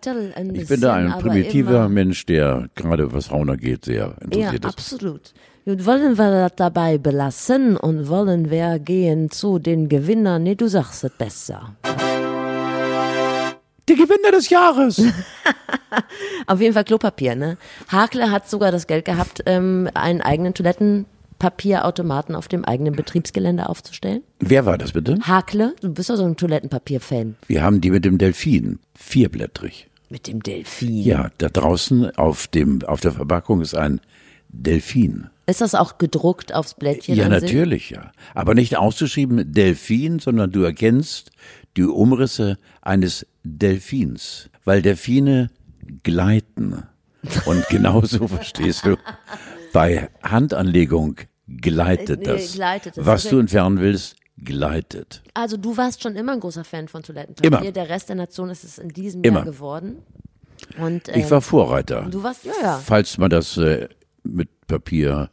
[0.56, 4.66] Ich bin da bisschen, ein primitiver Mensch, der gerade was Frauen angeht, sehr Ja, interessiert
[4.66, 4.72] ist.
[4.72, 5.34] absolut.
[5.66, 10.44] Und wollen wir das dabei belassen und wollen wir gehen zu den Gewinnern?
[10.44, 11.76] Nee, du sagst es besser.
[13.88, 15.02] Der Gewinner des Jahres!
[16.48, 17.58] Auf jeden Fall Klopapier, ne?
[17.90, 20.54] Hakle hat sogar das Geld gehabt, ähm, einen eigenen
[21.40, 24.24] Toilettenpapierautomaten auf dem eigenen Betriebsgelände aufzustellen.
[24.40, 25.18] Wer war das bitte?
[25.22, 27.38] Hakle, du bist doch so ein Toilettenpapier-Fan.
[27.48, 29.88] Wir haben die mit dem Delfin, vierblättrig.
[30.10, 31.04] Mit dem Delfin.
[31.04, 34.02] Ja, da draußen auf dem, auf der Verpackung ist ein
[34.50, 35.30] Delfin.
[35.46, 37.16] Ist das auch gedruckt aufs Blättchen?
[37.16, 38.12] Ja, natürlich, ja.
[38.36, 41.32] Aber nicht auszuschrieben Delfin, sondern du erkennst
[41.78, 45.50] die Umrisse eines Delfins, weil Delfine
[46.04, 46.84] gleiten.
[47.46, 48.98] Und genauso verstehst du,
[49.74, 51.16] bei Handanlegung
[51.48, 52.54] gleitet das.
[52.54, 53.06] gleitet es.
[53.06, 55.22] Was du entfernen willst, gleitet.
[55.34, 57.60] Also du warst schon immer ein großer Fan von Toilettenpapier.
[57.60, 57.72] Immer.
[57.72, 59.40] Der Rest der Nation ist es in diesem Immer.
[59.40, 59.98] Jahr geworden.
[60.80, 62.08] Und Ich ähm, war Vorreiter.
[62.10, 62.78] du warst, ja, ja.
[62.78, 63.88] Falls man das äh,
[64.24, 65.30] mit Papier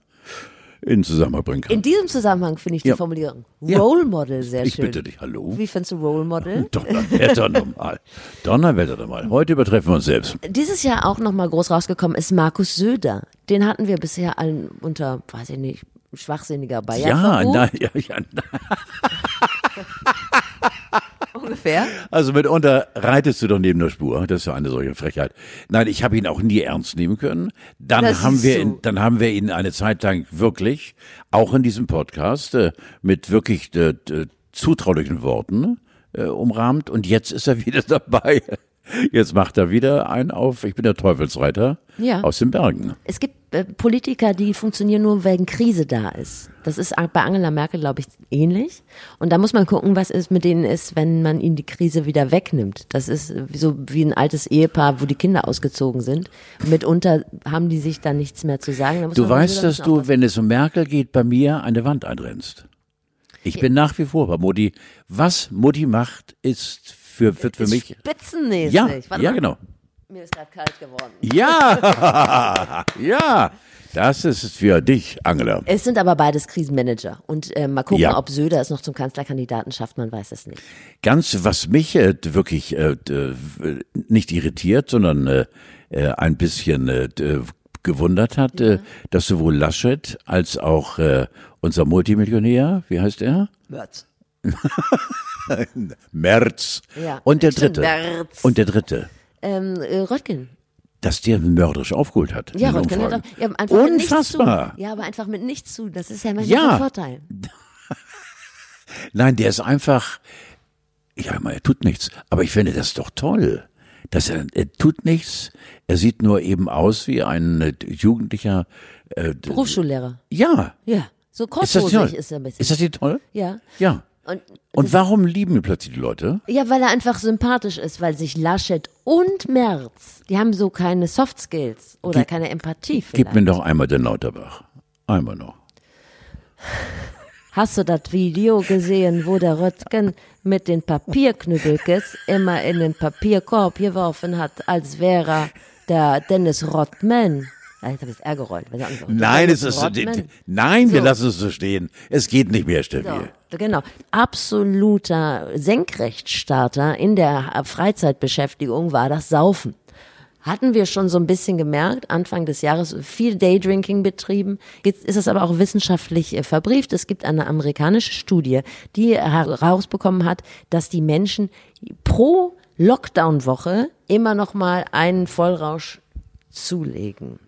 [0.83, 1.73] in Zusammenhang bringen kann.
[1.73, 2.97] In diesem Zusammenhang finde ich die Ja.
[2.97, 3.45] Formulierung.
[3.63, 4.87] Role Model sehr ich schön.
[4.87, 5.55] bitte dich, hallo?
[5.57, 6.69] Wie findest du Role Model?
[6.71, 8.01] Donnerwetter nochmal.
[8.45, 9.29] Donnerwetter nochmal.
[9.31, 10.37] Heute übertreffen wir uns selbst.
[10.49, 13.23] Dieses Jahr auch nochmal groß rausgekommen ist Markus Söder.
[13.49, 15.83] Den hatten wir bisher allen unter, weiß ich nicht,
[16.15, 18.51] schwachsinniger Bayer Ja, nein, ja, ja, nein.
[21.67, 21.87] Ungefähr.
[22.11, 24.27] Also mitunter reitest du doch neben der Spur.
[24.27, 25.33] Das ist ja eine solche Frechheit.
[25.69, 27.53] Nein, ich habe ihn auch nie ernst nehmen können.
[27.79, 28.61] Dann Das haben wir so.
[28.61, 30.95] ihn, dann haben wir ihn eine Zeit lang wirklich,
[31.31, 33.95] auch in diesem Podcast, äh, mit wirklich äh,
[34.53, 35.81] zutraulichen Worten
[36.13, 36.91] äh, umrahmt.
[36.91, 38.43] Und jetzt ist er wieder dabei.
[39.13, 42.21] Jetzt macht er wieder einen auf, ich bin der Teufelsreiter Ja.
[42.23, 42.95] aus den Bergen.
[43.05, 46.51] Es gibt äh, Politiker, die funktionieren nur, wenn Krise da ist.
[46.65, 48.83] Das ist bei Angela Merkel, glaube ich, ähnlich.
[49.19, 52.07] Und da muss man gucken, was es mit denen ist, wenn man ihnen die Krise
[52.07, 52.87] wieder wegnimmt.
[52.91, 56.31] Das ist so wie ein altes Ehepaar, wo die Kinder ausgezogen sind.
[56.67, 59.11] Mitunter haben die sich dann nichts mehr zu sagen.
[59.15, 62.67] Du weißt, dass du, wenn es um Merkel geht, bei mir eine Wand einrennst.
[63.45, 64.73] Ich bin nach wie vor bei Mutti.
[65.09, 67.71] Was Mutti macht, ist für, wird für aufpassen.
[67.71, 67.97] mich.
[67.99, 68.75] Spitzenmäßig.
[68.75, 69.35] Ja, Warte ja, mal.
[69.35, 69.57] genau.
[70.09, 71.13] Mir ist gerade kalt geworden.
[71.21, 73.51] Ja, ja,
[73.93, 75.63] das ist für dich, Angela.
[75.65, 77.23] Es sind aber beides Krisenmanager.
[77.27, 78.17] Und äh, mal gucken, Ja.
[78.17, 80.63] ob Söder es noch zum Kanzlerkandidaten schafft, man weiß es nicht.
[81.03, 83.35] Ganz, was mich äh, wirklich äh, d-
[84.09, 85.47] nicht irritiert, sondern äh,
[85.91, 87.09] äh, ein bisschen äh,
[87.83, 88.79] gewundert hat, äh,
[89.11, 91.27] dass sowohl Laschet als auch äh,
[91.61, 93.49] unser Multimillionär, wie heißt er?
[93.69, 94.07] Merz.
[96.13, 96.83] Merz.
[97.01, 97.21] Ja.
[97.25, 97.81] Und der Stimmt, dritte.
[97.83, 98.45] Merz.
[98.45, 99.11] Und der dritte.
[99.43, 100.49] Ähm, äh, Röttgen.
[101.01, 102.59] Dass der mörderisch aufgeholt hat.
[102.59, 104.75] Ja, Röttgen hat auch, ja, einfach mit Unfassbar.
[104.75, 104.81] zu.
[104.83, 105.89] Ja, aber einfach mit nichts zu.
[105.89, 106.71] Das ist ja manchmal Ja.
[106.73, 107.21] ein Vorteil.
[109.13, 110.21] Nein, der ist einfach,
[111.17, 112.11] ja, er tut nichts.
[112.31, 113.69] Aber ich finde das doch toll.
[114.11, 115.51] Dass er, er tut nichts.
[115.89, 118.67] Er sieht nur eben aus wie ein äh, Jugendlicher.
[119.11, 120.21] Äh, Berufsschullehrer.
[120.31, 120.75] ja.
[120.85, 121.09] Ja.
[121.33, 121.83] So Ist toll?
[121.83, 122.61] kurzhosig ist er ein bisschen.
[122.63, 123.21] Ist das nicht toll?
[123.35, 123.59] ja.
[123.79, 124.03] Ja.
[124.27, 126.41] Und, Und warum lieben ihn plötzlich die Leute?
[126.49, 131.07] ja, weil er einfach sympathisch ist, weil sich Laschet und Merz, die haben so keine
[131.07, 133.35] Soft Skills oder Gib- keine Empathie Gib vielleicht.
[133.35, 134.65] mir doch einmal den Lauterbach.
[135.07, 135.55] Einmal noch.
[137.53, 143.77] Hast du das Video gesehen, wo der Röttgen mit den Papierknüppelkes immer in den Papierkorb
[143.79, 145.51] geworfen hat, als wäre er
[145.89, 147.47] der Dennis Rottman?
[147.83, 148.67] Ja, Jetzt habe ich es R gerollt.
[149.09, 149.81] Nein, es ist,
[150.47, 151.91] nein, wir lassen es so stehen.
[152.11, 153.09] Es geht nicht mehr, Steffi.
[153.09, 153.83] So, genau.
[154.11, 159.75] Absoluter Senkrechtstarter in der Freizeitbeschäftigung war das Saufen.
[160.47, 164.61] Hatten wir schon so ein bisschen gemerkt, Anfang des Jahres viel Daydrinking betrieben.
[164.85, 166.93] Jetzt ist es aber auch wissenschaftlich äh, verbrieft.
[166.93, 168.61] Es gibt eine amerikanische Studie,
[168.95, 171.51] die herausbekommen hat, dass die Menschen
[172.05, 176.01] pro Lockdown-Woche immer noch mal einen Vollrausch
[176.49, 177.41] zulegen.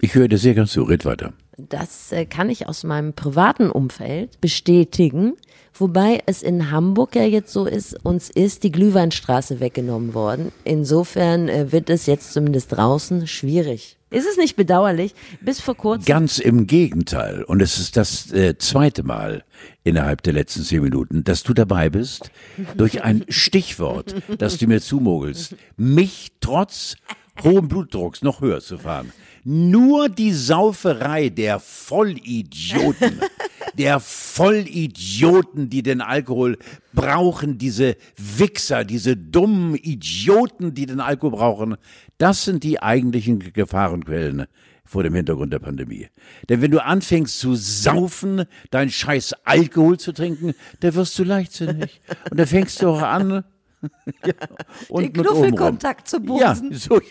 [0.00, 0.84] Ich höre dir sehr ganz zu.
[0.84, 1.32] Red weiter.
[1.56, 5.34] Das äh, kann ich aus meinem privaten Umfeld bestätigen.
[5.72, 10.52] Wobei es in Hamburg ja jetzt so ist, uns ist die Glühweinstraße weggenommen worden.
[10.64, 13.96] Insofern äh, wird es jetzt zumindest draußen schwierig.
[14.10, 15.14] Ist es nicht bedauerlich?
[15.40, 16.04] Bis vor kurzem.
[16.04, 17.42] Ganz im Gegenteil.
[17.42, 19.42] Und es ist das äh, zweite Mal
[19.82, 22.30] innerhalb der letzten zehn Minuten, dass du dabei bist,
[22.76, 26.96] durch ein Stichwort, das du mir zumogelst, mich trotz
[27.42, 29.12] hohem Blutdrucks noch höher zu fahren.
[29.44, 33.20] Nur die Sauferei der Vollidioten,
[33.78, 36.56] der Vollidioten, die den Alkohol
[36.94, 41.76] brauchen, diese Wichser, diese dummen Idioten, die den Alkohol brauchen,
[42.18, 44.46] das sind die eigentlichen Gefahrenquellen
[44.84, 46.08] vor dem Hintergrund der Pandemie.
[46.48, 52.00] Denn wenn du anfängst zu saufen, dein scheiß Alkohol zu trinken, da wirst du leichtsinnig.
[52.30, 53.44] Und da fängst du auch an,
[54.24, 54.32] ja,
[54.88, 55.12] und Den.
[55.12, 56.72] Knuffelkontakt zu Ja, bumsen.
[56.74, 57.00] so.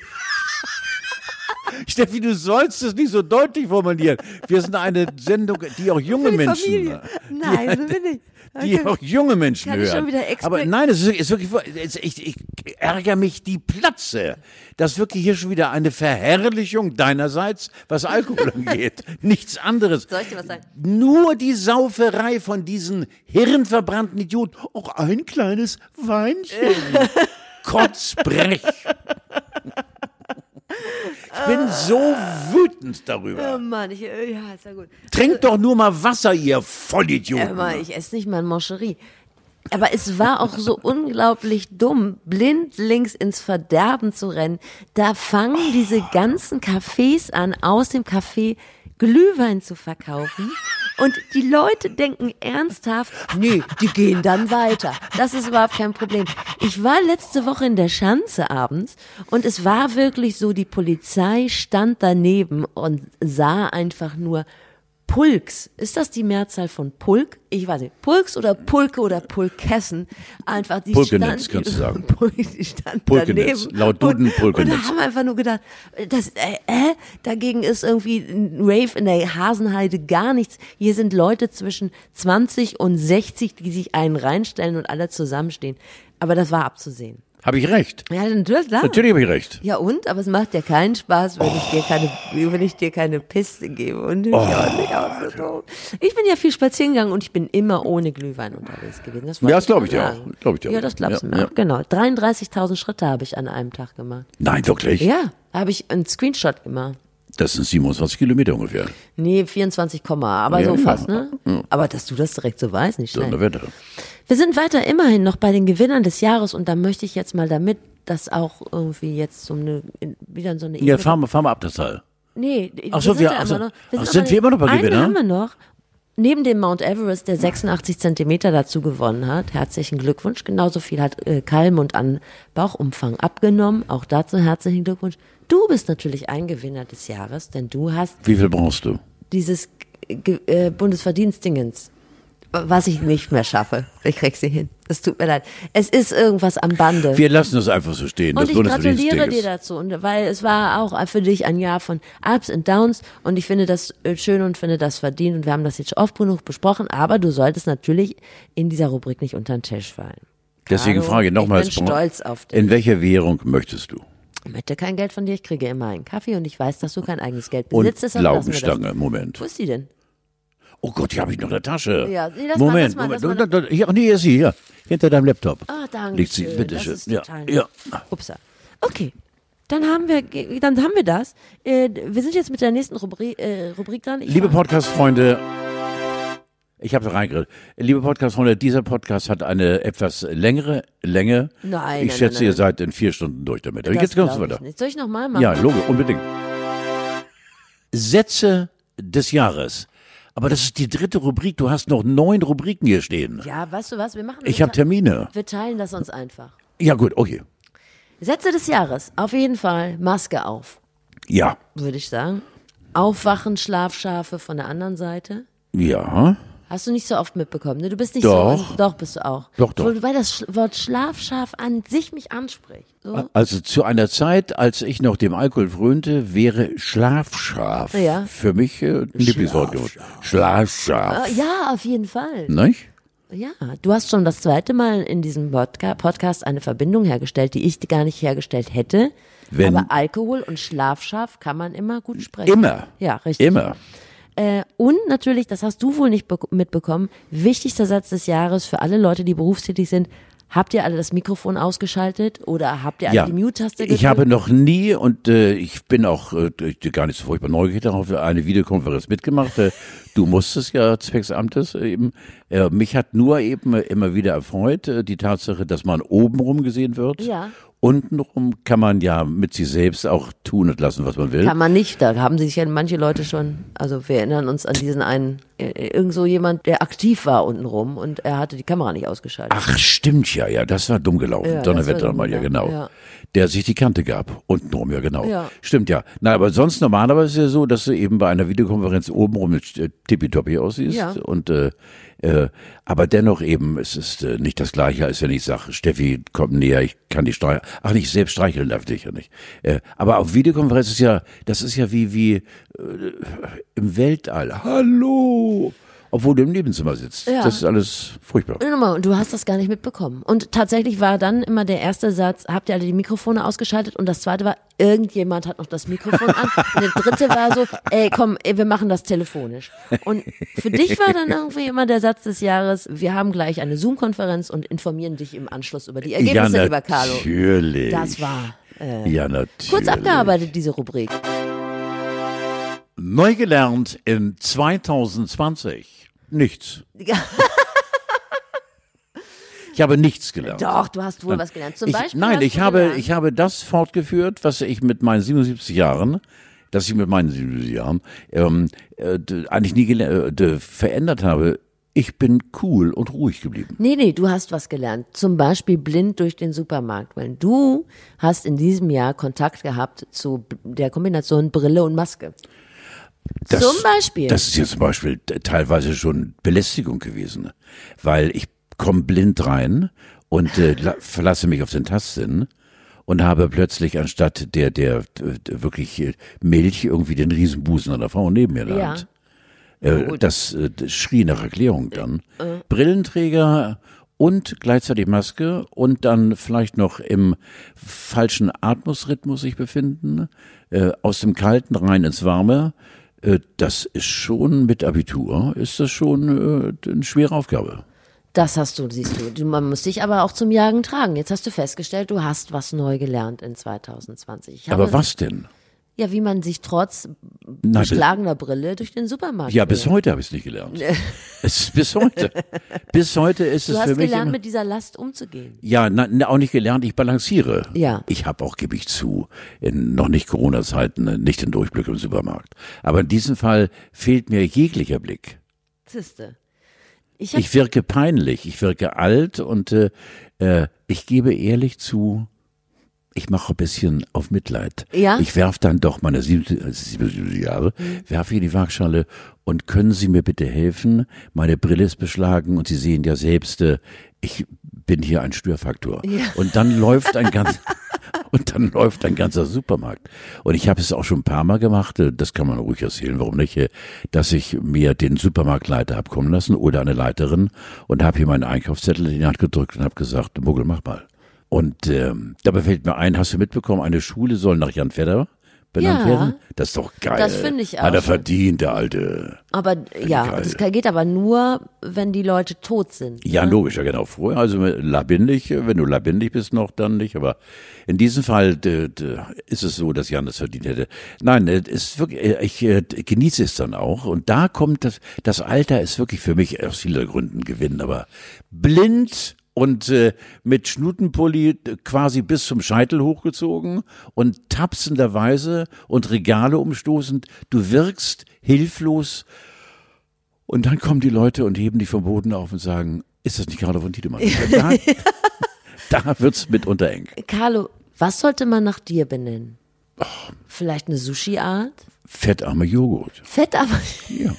[1.87, 4.17] Steffi, du sollst es nicht so deutlich formulieren.
[4.47, 6.99] Wir sind eine Sendung, die auch junge Menschen,
[7.31, 8.21] Nein, so bin ich.
[8.61, 10.13] Die auch junge Menschen Kann hören.
[10.43, 11.49] Aber nein, es ist, ist wirklich,
[12.01, 12.35] ich, ich
[12.77, 14.37] ärgere mich die Platze,
[14.77, 20.07] dass wirklich hier schon wieder eine Verherrlichung deinerseits, was Alkohol angeht, nichts anderes.
[20.09, 20.63] Soll ich dir was sagen?
[20.75, 24.57] Nur die Sauferei von diesen hirnverbrannten Idioten.
[24.73, 26.75] Auch ein kleines Weinchen.
[27.63, 28.61] Kotzbrech.
[31.33, 31.99] Ich bin so
[32.51, 33.55] wütend darüber.
[33.55, 34.87] Oh Mann, ich, äh, ja, ist ja gut.
[35.11, 37.49] Trinkt doch nur mal Wasser, ihr Vollidioten.
[37.49, 38.97] Immer, ich esse nicht mal Moncherie.
[39.71, 44.59] Aber es war auch so unglaublich dumm, blindlings ins Verderben zu rennen.
[44.93, 48.57] Da fangen diese ganzen Cafés an, aus dem Café
[48.97, 50.51] Glühwein zu verkaufen.
[50.97, 54.93] Und die Leute denken ernsthaft, nee, die gehen dann weiter.
[55.17, 56.25] Das ist überhaupt kein Problem.
[56.59, 58.95] Ich war letzte Woche in der Schanze abends
[59.27, 64.45] und es war wirklich so, die Polizei stand daneben und sah einfach nur
[65.07, 65.69] Pulks.
[65.77, 67.39] Ist das die Mehrzahl von Pulk?
[67.49, 68.01] Ich weiß nicht.
[68.01, 70.07] Pulks oder Pulke oder Pulkessen.
[70.45, 72.05] Einfach die Pulkenetz, standen, kannst du sagen.
[72.35, 73.63] Die standen Pulkenetz.
[73.63, 73.77] daneben.
[73.77, 74.73] Laut Duden und, Pulkenetz.
[74.73, 75.61] Und haben einfach nur gedacht,
[76.09, 80.57] das, äh, äh, dagegen ist irgendwie ein Rave in der Hasenheide gar nichts.
[80.77, 85.77] Hier sind Leute zwischen 20 und 60, die sich einen reinstellen und alle zusammenstehen.
[86.19, 87.21] Aber das war abzusehen.
[87.43, 88.05] Habe ich recht?
[88.09, 88.83] Ja, natürlich, klar.
[88.83, 89.59] Natürlich habe ich recht.
[89.63, 90.07] Ja und?
[90.07, 92.09] Aber es macht ja keinen Spaß, wenn ich dir keine,
[92.51, 94.01] wenn ich dir keine Piste gebe.
[94.01, 94.47] Und auch
[95.35, 95.63] so
[95.99, 99.27] ich bin ja viel spazieren gegangen und ich bin immer ohne Glühwein unterwegs gewesen.
[99.27, 100.15] Das Ja, das glaub mal ich dir auch.
[100.39, 101.41] Glaub ich dir ja, das glaubst Ja, du mir.
[101.43, 101.49] ja.
[101.53, 101.79] Genau.
[101.79, 104.25] 33.000 Schritte habe ich an einem Tag gemacht.
[104.39, 105.01] Nein, wirklich?
[105.01, 106.97] Ja, habe ich einen Screenshot gemacht.
[107.37, 108.85] Das sind 27 Kilometer ungefähr.
[109.15, 110.81] Nee, 24, Komma, aber Ja, so ja.
[110.81, 111.31] fast, ne?
[111.69, 113.25] Aber dass du das direkt so weißt, nicht schlecht.
[113.31, 113.61] Donnerwetter.
[114.27, 117.33] Wir sind weiter immerhin noch bei den Gewinnern des Jahres und da möchte ich jetzt
[117.33, 121.27] mal damit, dass auch irgendwie jetzt so eine, in- wieder so eine Ja, fahren wir,
[121.27, 122.01] fahren wir ab das Teil.
[122.35, 123.55] Nee, Ach so, sind wir- ja ach so.
[123.55, 123.71] immer noch.
[123.97, 125.01] Ach, sind wir immer noch bei einen Gewinner?
[125.03, 125.51] haben wir noch.
[126.15, 130.43] Neben dem Mount Everest, der 86 Zentimeter dazu gewonnen hat, herzlichen Glückwunsch.
[130.43, 132.19] Genauso viel hat äh, Kalmund an
[132.53, 133.83] Bauchumfang abgenommen.
[133.89, 135.15] Auch dazu herzlichen Glückwunsch.
[135.47, 138.99] Du bist natürlich ein Gewinner des Jahres, denn du hast Wie viel brauchst du?
[139.31, 139.69] dieses
[140.47, 141.89] äh, Bundesverdienstdingens,
[142.51, 143.85] was ich nicht mehr schaffe.
[144.03, 144.69] Ich krieg sie hin.
[144.87, 145.43] Es tut mir leid.
[145.73, 147.17] Es ist irgendwas am Bande.
[147.17, 148.37] Wir lassen das einfach so stehen.
[148.37, 151.79] Und das ich gratuliere dir dazu, und weil es war auch für dich ein Jahr
[151.79, 155.45] von Ups und Downs und ich finde das äh, schön und finde das verdient und
[155.45, 158.17] wir haben das jetzt oft genug besprochen, aber du solltest natürlich
[158.53, 160.21] in dieser Rubrik nicht unter den Tisch fallen.
[160.69, 161.69] Deswegen frage ich nochmals.
[161.69, 162.57] Ich bin stolz auf dich.
[162.57, 163.99] In welcher Währung möchtest du?
[164.45, 166.93] Ich möchte kein Geld von dir, ich kriege immer einen Kaffee und ich weiß, dass
[166.93, 168.03] du kein eigenes Geld Und besitzt.
[168.03, 168.13] das.
[168.21, 168.93] Laugenstange.
[168.93, 169.39] Moment.
[169.39, 169.87] Wo ist die denn?
[170.81, 172.07] Oh Gott, die habe ich noch in der Tasche.
[172.11, 173.21] Ja, nee, mal, Moment, mal, Moment.
[173.23, 173.47] lass mal.
[173.47, 174.53] Da- da- Hier, ach nee, hier ist sie, hier.
[174.87, 175.59] Hinter deinem Laptop.
[175.67, 176.57] Ah, danke Liegt sie, schön.
[176.57, 176.93] bitte das schön.
[176.93, 177.69] Ist Ja, ja.
[178.09, 178.35] Upsa.
[178.81, 179.13] Okay.
[179.69, 180.21] Dann haben wir,
[180.59, 181.35] dann haben wir das.
[181.63, 184.21] Äh, wir sind jetzt mit der nächsten Rubrik, äh, Rubrik dran.
[184.21, 185.39] Ich Liebe Podcast-Freunde,
[186.83, 187.49] ich habe reingeredet.
[187.77, 191.49] Liebe Podcast-Freunde, dieser Podcast hat eine etwas längere Länge.
[191.63, 193.87] Nein, Ich nein, schätze, nein, ihr seid in vier Stunden durch damit.
[193.87, 194.59] Aber Das jetzt kommst du weiter.
[194.77, 195.41] Soll ich nochmal machen?
[195.41, 196.19] Ja, logisch, unbedingt.
[197.91, 198.69] Sätze
[198.99, 199.87] des Jahres.
[200.35, 201.57] Aber das ist die dritte Rubrik.
[201.57, 203.41] Du hast noch neun Rubriken hier stehen.
[203.45, 204.15] Ja, weißt du was?
[204.15, 204.39] Wir machen.
[204.45, 205.27] Ich habe Termine.
[205.33, 206.53] Wir teilen das uns einfach.
[206.79, 207.43] Ja, gut, okay.
[208.19, 209.11] Sätze des Jahres.
[209.15, 210.79] Auf jeden Fall Maske auf,
[211.27, 211.57] Ja.
[211.75, 212.41] würde ich sagen.
[212.93, 215.45] Aufwachen, Schlafschafe von der anderen Seite.
[215.75, 216.35] Ja.
[216.73, 217.89] Hast du nicht so oft mitbekommen, ne?
[217.89, 218.69] Du bist nicht Doch.
[218.69, 218.75] so.
[218.77, 219.47] Doch, bist du auch.
[219.57, 219.85] Doch, doch.
[219.85, 222.87] Wobei das Wort Schlafschaf an sich mich anspricht.
[223.03, 223.29] So.
[223.33, 228.25] Also zu einer Zeit, als ich noch dem Alkohol frönte, wäre Schlafschaf Ja.
[228.25, 229.91] für mich äh, ein Lieblingswort geworden.
[230.21, 231.27] Schlafschaf.
[231.27, 232.47] Äh, Ja, auf jeden Fall.
[232.47, 232.87] Nicht?
[233.31, 233.49] Ja,
[233.81, 237.79] du hast schon das zweite Mal in diesem Podca Podcast eine Verbindung hergestellt, die ich
[237.87, 239.11] gar nicht hergestellt hätte.
[239.51, 242.51] Wenn- Aber Alkohol und Schlafschaf kann man immer gut sprechen.
[242.53, 242.87] Immer.
[242.99, 243.45] Ja, richtig.
[243.47, 243.75] Immer.
[244.35, 248.81] Äh, und natürlich, das hast du wohl nicht be- mitbekommen, wichtigster Satz des Jahres für
[248.81, 250.07] alle Leute, die berufstätig sind.
[250.49, 253.99] Habt ihr alle das Mikrofon ausgeschaltet oder habt ihr alle Ja, die Mute-Taste gedrückt?
[253.99, 256.51] ich habe noch nie und äh, ich bin auch äh,
[256.91, 259.57] gar nicht so furchtbar neugierig darauf, eine Videokonferenz mitgemacht.
[259.57, 259.71] Äh,
[260.13, 262.11] du musstest ja zwecks Amtes eben.
[262.49, 266.97] Äh, mich hat nur eben immer wieder erfreut äh, die Tatsache, dass man obenrum gesehen
[266.97, 267.21] wird.
[267.21, 267.49] Ja.
[267.83, 271.43] Untenrum kann man ja mit sich selbst auch tun und lassen, was man will.
[271.43, 274.75] Kann man nicht, da haben sich ja manche Leute schon, also wir erinnern uns an
[274.75, 278.93] diesen einen, äh, irgend so jemand, der aktiv war untenrum und er hatte die Kamera
[278.93, 279.59] nicht ausgeschaltet.
[279.61, 281.51] Ach, stimmt ja, ja, das war dumm gelaufen.
[281.51, 282.69] Ja, Donnerwetter war mal, ja genau.
[282.69, 282.89] ja.
[283.35, 284.43] Der sich die Kante gab.
[284.45, 285.25] Untenrum, ja genau.
[285.25, 285.49] Ja.
[285.61, 286.03] Stimmt ja.
[286.21, 289.77] Na, aber sonst normalerweise ist ja so, dass du eben bei einer Videokonferenz obenrum mit
[289.77, 290.97] äh, tippitoppi aussiehst.
[290.97, 291.11] Ja.
[291.23, 291.71] Und äh,
[292.23, 292.47] äh,
[292.85, 296.51] aber dennoch eben, es ist äh, nicht das Gleiche, als wenn ich sage, Steffi, komm
[296.51, 297.63] näher, ich kann dich streicheln.
[297.81, 299.29] Ach, nicht selbst streicheln darf ich ja nicht.
[299.61, 302.43] Äh, aber auf Videokonferenz ist ja, das ist ja wie wie äh,
[303.75, 304.63] im Weltall.
[304.63, 305.73] Hallo.
[306.13, 307.25] Obwohl du im Nebenzimmer sitzt.
[307.27, 307.41] Ja.
[307.43, 308.57] Das ist alles furchtbar.
[308.93, 310.21] Und du hast das gar nicht mitbekommen.
[310.21, 313.95] Und tatsächlich war dann immer der erste Satz, habt ihr alle die Mikrofone ausgeschaltet?
[313.95, 316.47] Und das zweite war, irgendjemand hat noch das Mikrofon an.
[316.75, 319.71] Und der dritte war so, ey, komm, ey, wir machen das telefonisch.
[320.05, 320.23] Und
[320.55, 324.51] für dich war dann irgendwie immer der Satz des Jahres, wir haben gleich eine Zoom-Konferenz
[324.51, 327.11] und informieren dich im Anschluss über die Ergebnisse, ja, lieber Carlo.
[327.15, 327.91] natürlich.
[327.91, 329.71] Das war äh, Ja, natürlich.
[329.71, 331.09] kurz abgearbeitet, diese Rubrik.
[332.95, 336.02] Neu gelernt in 2020.
[336.33, 336.83] Nichts.
[339.75, 340.61] Ich habe nichts gelernt.
[340.61, 341.77] Doch, du hast wohl was gelernt.
[341.77, 345.21] Zum ich, Beispiel nein, ich habe, gelernt- ich habe das fortgeführt, was ich mit meinen
[345.21, 346.21] 77 Jahren,
[346.69, 349.17] dass ich mit meinen 77 Jahren ähm, äh,
[349.49, 351.59] eigentlich nie äh, verändert habe.
[351.95, 353.75] Ich bin cool und ruhig geblieben.
[353.79, 355.07] Nee, nee, du hast was gelernt.
[355.13, 357.15] Zum Beispiel blind durch den Supermarkt.
[357.15, 357.87] Weil du
[358.19, 362.35] hast in diesem Jahr Kontakt gehabt zu der Kombination Brille und Maske.
[363.49, 364.27] Das, Zum Beispiel.
[364.27, 367.51] Das ist jetzt zum Beispiel teilweise schon Belästigung gewesen,
[368.01, 369.89] weil ich komme blind rein
[370.29, 372.47] und äh, la- verlasse mich auf den Tastsinn
[373.05, 378.29] und habe plötzlich anstatt der der äh, wirklich äh, Milch irgendwie den Riesenbusen einer Frau
[378.29, 378.87] neben mir in der Ja.
[378.89, 379.07] Hand.
[379.81, 382.21] Äh, das, äh, das schrie nach Erklärung dann.
[382.69, 383.79] Brillenträger
[384.17, 387.35] und gleichzeitig Maske und dann vielleicht noch im
[387.75, 390.27] falschen Atmungsrhythmus sich befinden,
[390.69, 393.02] äh, aus dem Kalten rein ins Warme, äh,
[393.57, 397.83] das ist schon mit Abitur, ist das schon äh, eine schwere Aufgabe.
[398.33, 399.29] Das hast du, siehst du.
[399.29, 399.45] du.
[399.45, 401.15] Man muss dich aber auch zum Jagen tragen.
[401.15, 404.71] Jetzt hast du festgestellt, du hast was neu gelernt in 2020.
[404.71, 405.47] aber was denn?
[405.95, 407.07] Ja, wie man sich trotz
[407.61, 409.53] Nein, beschlagener Brille durch den Supermarkt.
[409.53, 410.81] Ja, bis heute habe ich es nicht gelernt.
[411.43, 412.31] es ist bis heute.
[412.91, 413.95] bis heute ist du es für mich.
[413.95, 415.59] Du hast gelernt, mit dieser Last umzugehen.
[415.61, 417.67] Ja, na, auch nicht gelernt, ich balanciere.
[417.75, 418.03] Ja.
[418.07, 419.27] Ich habe auch, gebe ich zu,
[419.61, 422.55] in noch nicht Corona-Zeiten äh, nicht den Durchblick im Supermarkt.
[422.81, 425.39] Aber in diesem Fall fehlt mir jeglicher Blick.
[425.85, 426.37] Ziste.
[427.19, 429.91] Ich, ich wirke peinlich, ich wirke alt und äh,
[430.39, 432.27] äh ich gebe ehrlich zu,
[433.15, 434.85] ich mache ein bisschen auf Mitleid.
[434.93, 435.19] Ja?
[435.19, 438.03] Ich werfe dann doch meine 77 Jahre, mhm.
[438.07, 439.05] werfe in die Waagschale
[439.43, 441.05] und können Sie mir bitte helfen?
[441.33, 443.79] Meine Brille ist beschlagen und Sie sehen ja selbst, äh,
[444.21, 444.45] ich
[444.85, 446.01] bin hier ein Störfaktor.
[446.05, 446.23] Ja.
[446.35, 447.59] Und dann läuft ein ganz
[448.31, 450.09] und dann läuft ein ganzer Supermarkt.
[450.43, 452.81] Und ich habe es auch schon ein paar Mal gemacht, äh, das kann man ruhig
[452.81, 453.69] erzählen, warum nicht, äh,
[454.11, 457.49] dass ich mir den Supermarktleiter hab kommen lassen oder eine Leiterin
[457.87, 461.07] und habe hier meinen Einkaufszettel in die Hand gedrückt und habe gesagt, Muggel, mach mal.
[461.53, 465.27] Und ähm, dabei fällt mir ein, hast du mitbekommen, eine Schule soll nach Jan Fedder
[465.71, 466.33] benannt ja, werden?
[466.55, 467.19] Das ist doch geil.
[467.19, 467.83] Das finde ich auch.
[467.83, 469.37] Hat er verdient, der alte.
[469.51, 473.23] Aber ja, das geht aber nur, wenn die Leute tot sind.
[473.23, 473.51] Ja, ne?
[473.51, 474.05] logisch, ja genau.
[474.05, 477.15] Vorher, also labindig, wenn du labindig bist noch, dann nicht.
[477.15, 477.37] Aber
[477.85, 478.57] in diesem Fall
[479.45, 480.87] ist es so, dass Jan das verdient hätte.
[481.21, 484.05] Nein, ist wirklich, äh, ich äh, genieße es dann auch.
[484.05, 488.07] Und da kommt das, das Alter ist wirklich für mich aus vielen Gründen Gewinn, aber
[488.49, 490.13] blind und äh,
[490.43, 493.83] mit Schnutenpulli quasi bis zum Scheitel hochgezogen
[494.15, 497.27] und tapsenderweise und Regale umstoßend.
[497.49, 499.25] Du wirkst hilflos.
[500.45, 503.47] Und dann kommen die Leute und heben dich vom Boden auf und sagen, ist das
[503.47, 504.21] nicht Carlo von Tiedemann?
[505.89, 507.07] Da, da wird's mitunter eng.
[507.27, 509.57] Carlo, was sollte man nach dir benennen?
[509.99, 510.05] Oh.
[510.47, 511.85] Vielleicht eine Sushi-Art?
[512.05, 513.21] Fettarme Joghurt.
[513.23, 513.79] Fettarme?
[514.09, 514.33] Ja.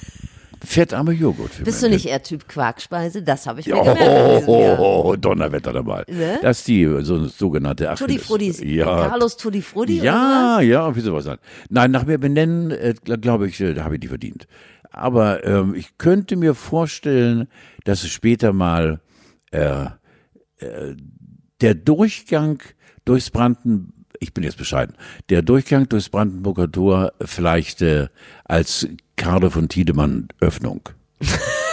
[0.65, 1.53] Fettarme Joghurt.
[1.53, 3.21] Für Bist du nicht eher Typ Quarkspeise?
[3.21, 4.47] Das habe ich mir oh, gemerkt.
[4.47, 6.03] Oh, oh, Donnerwetter dabei.
[6.07, 6.39] Ne?
[6.41, 8.75] Das ist die so sogenannte Tutti Frutti.
[8.75, 9.07] Ja.
[9.07, 11.29] Carlos Tutti Frutti Ja, ja, wie sowas.
[11.69, 14.47] Nein, nach mir benennen, äh, glaube ich, äh, habe ich die verdient.
[14.91, 17.47] Aber ähm, ich könnte mir vorstellen,
[17.83, 19.01] dass es später mal
[19.51, 19.85] äh,
[20.57, 20.95] äh,
[21.61, 22.59] der Durchgang
[23.03, 24.95] durchs Branden ich bin jetzt bescheiden,
[25.29, 28.07] der Durchgang durchs Brandenburger Tor vielleicht äh,
[28.43, 30.81] als Karle von Tiedemann Öffnung.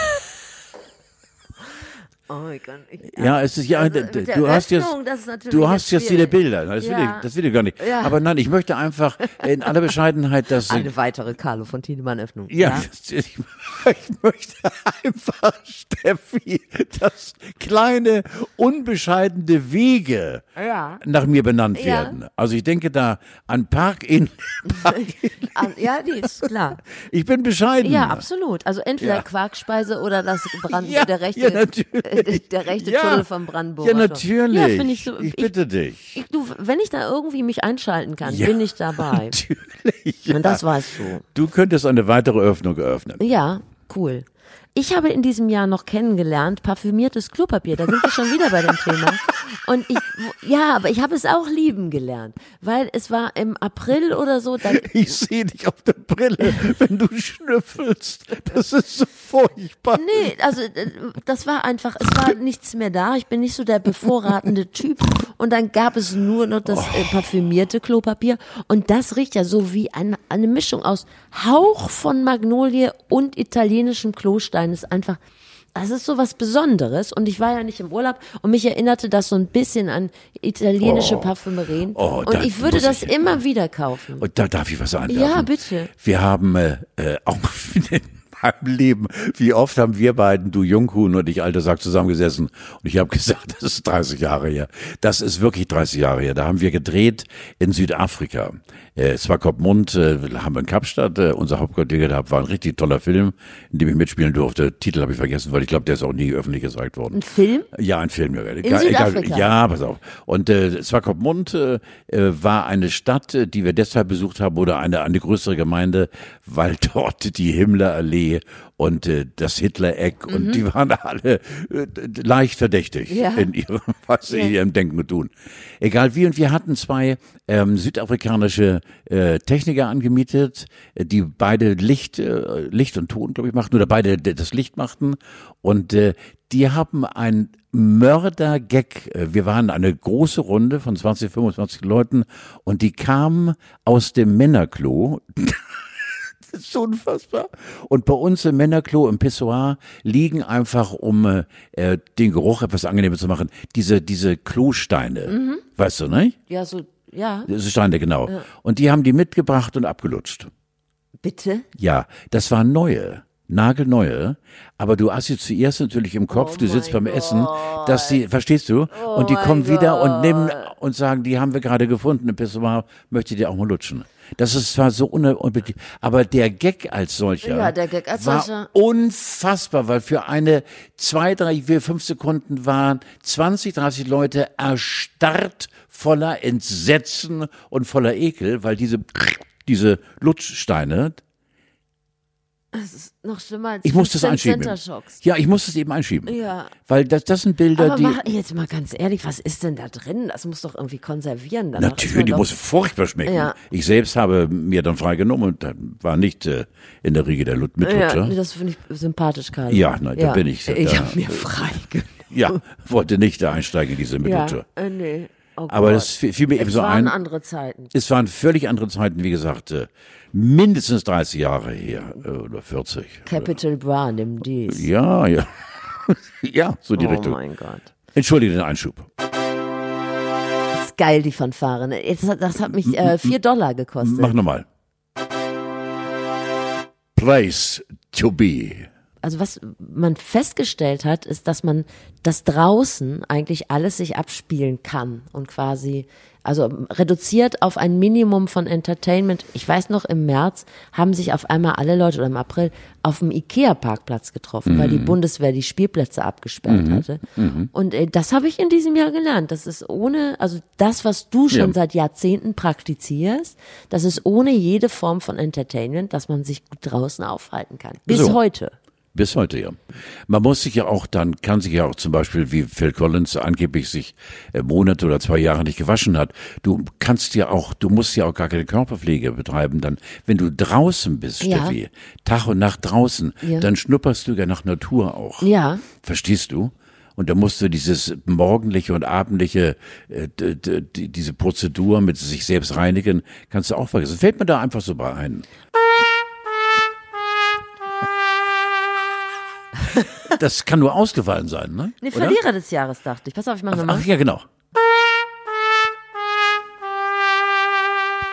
[2.29, 2.75] Oh mein Gott.
[3.17, 4.87] ja, es ist ja, also, du hast jetzt,
[5.51, 6.65] du hast jetzt viele Bilder.
[6.65, 6.97] Das, ja.
[6.97, 7.85] will ich, das will ich gar nicht.
[7.85, 7.99] Ja.
[8.01, 12.47] Aber nein, ich möchte einfach in aller Bescheidenheit, dass eine weitere Carlo von Tiedemann Öffnung.
[12.49, 12.81] Ja, ja?
[13.09, 13.37] Ich, ich,
[14.21, 14.71] möchte
[15.03, 16.61] einfach Steffi,
[17.01, 18.23] dass kleine
[18.55, 20.43] unbescheidene Wege
[21.05, 22.27] nach mir benannt werden.
[22.37, 24.29] Also ich denke da an Park in.
[24.83, 25.31] Park in
[25.75, 26.77] ja, die ist klar.
[27.11, 27.91] Ich bin bescheiden.
[27.91, 28.65] Ja, absolut.
[28.65, 31.41] Also entweder Quarkspeise oder das Brand der rechte.
[31.41, 32.12] Ja, natürlich.
[32.51, 33.01] der rechte ja.
[33.01, 33.87] Tunnel von Brandenburg.
[33.87, 34.55] Ja, natürlich.
[34.55, 36.17] Ja, ich, so, ich bitte dich.
[36.17, 39.29] Ich, du, wenn ich da irgendwie mich einschalten kann, ja, bin ich dabei.
[39.83, 40.35] Natürlich.
[40.35, 41.21] Und das weißt du.
[41.33, 43.17] Du könntest eine weitere Öffnung eröffnen.
[43.21, 43.61] Ja,
[43.95, 44.23] cool.
[44.75, 47.75] Ich habe in diesem Jahr noch kennengelernt parfümiertes Klopapier.
[47.75, 49.13] Da sind wir schon wieder bei dem Thema.
[49.67, 49.99] Und ich,
[50.41, 54.57] ja, aber ich habe es auch lieben gelernt, weil es war im April oder so.
[54.93, 58.25] Ich sehe dich auf der Brille, wenn du schnüffelst.
[58.53, 59.99] Das ist so furchtbar.
[59.99, 60.89] Nee, also äh,
[61.25, 63.15] das war einfach, es war nichts mehr da.
[63.15, 64.99] Ich bin nicht so der bevorratende Typ.
[65.37, 68.37] Und dann gab es nur noch das äh, parfümierte Klopapier.
[68.67, 71.05] Und das riecht ja so wie eine, eine Mischung aus
[71.45, 74.62] Hauch von Magnolie und italienischem Klostein.
[74.71, 75.17] Das ist einfach,
[75.73, 77.11] das ist so was Besonderes.
[77.11, 80.09] Und ich war ja nicht im Urlaub und mich erinnerte das so ein bisschen an
[80.41, 81.91] italienische oh, Parfümerien.
[81.95, 84.19] Oh, und ich würde das ich, immer wieder kaufen.
[84.19, 85.21] Und da darf ich was anwerfen.
[85.21, 85.89] Ja, bitte.
[86.03, 87.37] Wir haben äh, äh auch
[88.43, 89.07] meinem Leben.
[89.37, 93.09] Wie oft haben wir beiden, du Junghuhn und ich alter Sack, zusammengesessen und ich habe
[93.15, 94.67] gesagt, das ist 30 Jahre her.
[95.01, 96.33] Das ist wirklich 30 Jahre her.
[96.33, 97.25] Da haben wir gedreht
[97.59, 98.51] in Südafrika.
[98.95, 102.29] Äh, Swakopmund äh, haben wir in Kapstadt äh, unser Hauptquartier gehabt.
[102.29, 103.33] War ein richtig toller Film,
[103.71, 104.77] in dem ich mitspielen durfte.
[104.77, 107.15] Titel habe ich vergessen, weil ich glaube, der ist auch nie öffentlich gezeigt worden.
[107.15, 107.63] Ein Film?
[107.79, 108.35] Ja, ein Film.
[108.35, 109.37] In egal, Südafrika?
[109.37, 109.97] ja, pass auf.
[110.25, 115.01] Und äh, Swakopmund äh, äh, war eine Stadt, die wir deshalb besucht haben, oder eine,
[115.01, 116.09] eine größere Gemeinde,
[116.45, 118.32] weil dort die Himmlerallee
[118.77, 121.87] Und äh, das Hitler-Eck und die waren alle äh,
[122.23, 123.31] leicht verdächtig Ja.
[123.35, 125.29] in ihrem, was sie in ihrem Denken und Tun.
[125.79, 127.17] Egal wie, und wir hatten zwei
[127.47, 130.65] ähm, südafrikanische äh, Techniker angemietet,
[130.95, 134.77] äh, die beide Licht, äh, Licht und Ton, glaube ich, machten, oder beide das Licht
[134.77, 135.15] machten.
[135.61, 136.13] Und äh,
[136.51, 139.15] die haben ein Mörder-Gag.
[139.15, 142.23] Äh, Wir waren eine große Runde von 20, 25 Leuten
[142.63, 145.21] und die kamen aus dem Männerklo.
[146.53, 147.49] Das ist so unfassbar.
[147.89, 153.17] Und bei uns im Männerklo, im Pissoir, liegen einfach, um äh, den Geruch etwas angenehmer
[153.17, 155.57] zu machen, diese, diese Klosteine.
[155.77, 156.31] Weißt du, ne?
[156.47, 158.29] Ja, so, ja, Diese Steine, genau.
[158.61, 160.47] Und die haben die mitgebracht und abgelutscht.
[161.21, 161.61] bitte.
[161.77, 163.23] Ja, das waren neue,
[163.53, 164.37] nagelneue,
[164.77, 167.47] aber du assoziierst natürlich im Kopf, du sitzt beim Essen,
[167.87, 168.87] dass die, verstehst du?
[169.15, 170.49] und die kommen wieder und nehmen
[170.79, 174.03] und sagen, die haben wir gerade gefunden im Pissoir, möchte die auch mal lutschen.
[174.37, 178.41] Das ist zwar so unbedingt, aber der Gag als solcher Ja, der Gag als war
[178.41, 178.69] solcher.
[178.73, 180.63] unfassbar, weil für eine
[180.97, 188.63] zwei, drei, vier, fünf Sekunden waren 20, 30 Leute erstarrt voller Entsetzen und voller Ekel,
[188.63, 188.99] weil diese
[189.67, 191.13] diese Lutschsteine
[193.23, 194.61] Noch schlimmer als ich muss das 15 einschieben.
[194.63, 195.19] Center Shocks.
[195.23, 196.33] Ja, ich muss es eben einschieben.
[196.33, 196.65] Ja.
[196.87, 198.03] Weil das, das sind Bilder, Aber die.
[198.03, 200.29] mach, jetzt mal ganz ehrlich, was ist denn da drin?
[200.31, 201.71] Das muss doch irgendwie konservieren.
[201.71, 203.33] Danach ist Natürlich, die doch- muss furchtbar schmecken.
[203.35, 203.53] Ja.
[203.71, 206.65] Ich selbst habe mir dann freigenommen und da war nicht äh,
[207.03, 208.25] in der Riege der Lut Ja, Mitlutscher.
[208.27, 209.73] nee, das finde ich sympathisch, Karl.
[209.73, 210.67] Ja, nein, da bin ich.
[210.67, 212.09] Ich Da- habe mir freigenommen.
[212.29, 214.65] Ja, wollte nicht da einsteigen in diese Ja, Mitlutscher.
[214.75, 215.29] äh, nee.
[215.55, 217.13] Oh Aber das fiel mir eben es so waren ein.
[217.13, 217.87] andere Zeiten.
[217.93, 219.85] Es waren völlig andere Zeiten, wie gesagt, äh,
[220.33, 223.23] mindestens 30 Jahre her äh, oder 40.
[223.25, 224.85] Capital Bra, nimm dies.
[224.85, 225.47] Ja, ja.
[226.41, 227.31] ja, so die oh Richtung.
[227.33, 227.93] mein Gott.
[228.13, 228.95] Entschuldige den Einschub.
[229.17, 231.87] Das ist geil, die Fanfare.
[232.37, 234.19] Das hat mich äh, vier Dollar gekostet.
[234.19, 234.65] Mach nochmal.
[237.15, 237.81] Place
[238.11, 238.89] to be.
[239.21, 241.85] also was man festgestellt hat, ist, dass man
[242.23, 246.07] das draußen eigentlich alles sich abspielen kann und quasi,
[246.43, 249.45] also reduziert auf ein Minimum von Entertainment.
[249.53, 252.71] Ich weiß noch, im März haben sich auf einmal alle Leute oder im April
[253.01, 257.19] auf dem Ikea-Parkplatz getroffen, weil die Bundeswehr die Spielplätze abgesperrt hatte.
[257.71, 259.51] Und äh, das habe ich in diesem Jahr gelernt.
[259.51, 261.73] Das ist ohne, also das, was du schon Ja.
[261.73, 263.57] seit Jahrzehnten praktizierst,
[263.89, 267.93] das ist ohne jede Form von Entertainment, dass man sich gut draußen aufhalten kann.
[268.05, 268.33] Bis So.
[268.33, 268.71] heute.
[269.15, 269.69] Bis heute, ja.
[270.25, 273.37] Man muss sich ja auch dann, kann sich ja auch zum Beispiel, wie Phil Collins
[273.37, 274.15] angeblich sich
[274.53, 276.33] äh, Monate oder zwei Jahre nicht gewaschen hat.
[276.63, 279.81] Du kannst ja auch, du musst ja auch gar keine Körperpflege betreiben.
[279.81, 281.57] Dann, wenn du draußen bist, Ja.
[281.57, 281.89] Steffi,
[282.25, 283.59] Tag und Nacht draußen, Ja.
[283.59, 285.43] dann schnupperst du ja nach Natur auch.
[285.43, 285.77] Ja.
[286.01, 286.71] Verstehst du?
[287.15, 289.77] Und da musst du dieses morgendliche und abendliche,
[290.09, 290.27] äh,
[290.95, 294.17] diese Prozedur mit sich selbst reinigen, kannst du auch vergessen.
[294.17, 295.43] Fällt mir da einfach so bei ein.
[300.39, 301.93] Das kann nur ausgefallen sein, ne?
[302.01, 302.25] Nee, Oder?
[302.25, 303.33] Verlierer des Jahres, dachte ich.
[303.33, 303.97] Pass auf, ich mach nochmal.
[303.99, 304.41] Ach ja, genau.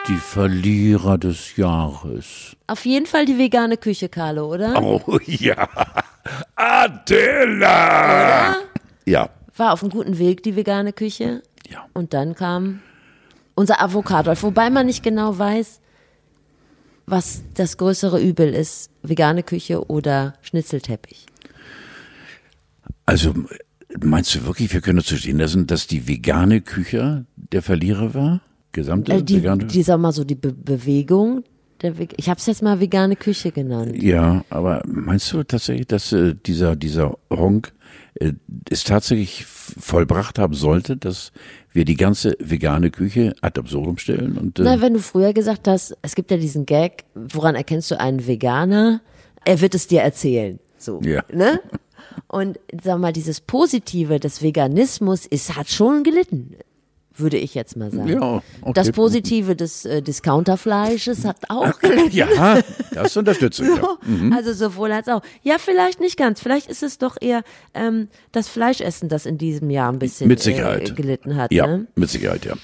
[0.09, 2.57] Die Verlierer des Jahres.
[2.66, 4.80] Auf jeden Fall die vegane Küche, Carlo, oder?
[4.82, 5.68] Oh ja.
[6.57, 8.57] Adela!
[9.05, 9.28] Ja.
[9.57, 11.42] War auf einem guten Weg, die vegane Küche.
[11.68, 11.86] Ja.
[11.92, 12.80] Und dann kam
[13.55, 15.80] unser Avocado, wobei man nicht genau weiß,
[17.07, 21.26] was das größere Übel ist, vegane Küche oder Schnitzelteppich.
[23.07, 23.34] Also,
[24.03, 28.41] meinst du wirklich, wir können zu stehen lassen, dass die vegane Küche der Verlierer war?
[28.72, 29.64] Gesamte Äh, die, vegane?
[29.66, 31.43] die, sag mal so, die Be Bewegung,
[32.16, 34.03] ich habe es jetzt mal vegane Küche genannt.
[34.03, 37.72] ja, aber meinst du tatsächlich, dass äh, dieser, dieser Honk
[38.16, 38.32] äh,
[38.68, 41.32] es tatsächlich vollbracht haben sollte, dass
[41.72, 44.36] wir die ganze vegane Küche ad absurdum stellen?
[44.36, 47.91] Und, äh, Na, wenn du früher gesagt hast, es gibt ja diesen Gag, woran erkennst
[47.91, 49.01] du einen Veganer?
[49.47, 50.59] Er wird es dir erzählen.
[50.76, 51.01] So.
[51.03, 51.24] Ja.
[51.32, 51.61] Ne?
[52.26, 56.55] Und sag mal, dieses Positive des Veganismus ist, hat schon gelitten,
[57.16, 58.09] würde ich jetzt mal sagen.
[58.09, 58.72] Ja, okay.
[58.74, 62.16] Das Positive des äh, Discounterfleisches hat auch gelitten.
[62.16, 62.61] ja,
[62.92, 63.76] das unterstütze ich.
[63.76, 63.88] Ja.
[64.03, 64.32] Mhm.
[64.32, 65.20] Also sowohl als auch.
[65.42, 66.40] Ja, vielleicht nicht ganz.
[66.40, 67.42] Vielleicht ist es doch eher
[67.74, 70.90] ähm, das Fleischessen, das in diesem Jahr ein bisschen Mit Sicherheit.
[70.90, 71.53] Äh, gelitten hat.
[71.53, 71.86] Ja, Ne?
[71.94, 72.55] mit Sicherheit, ja.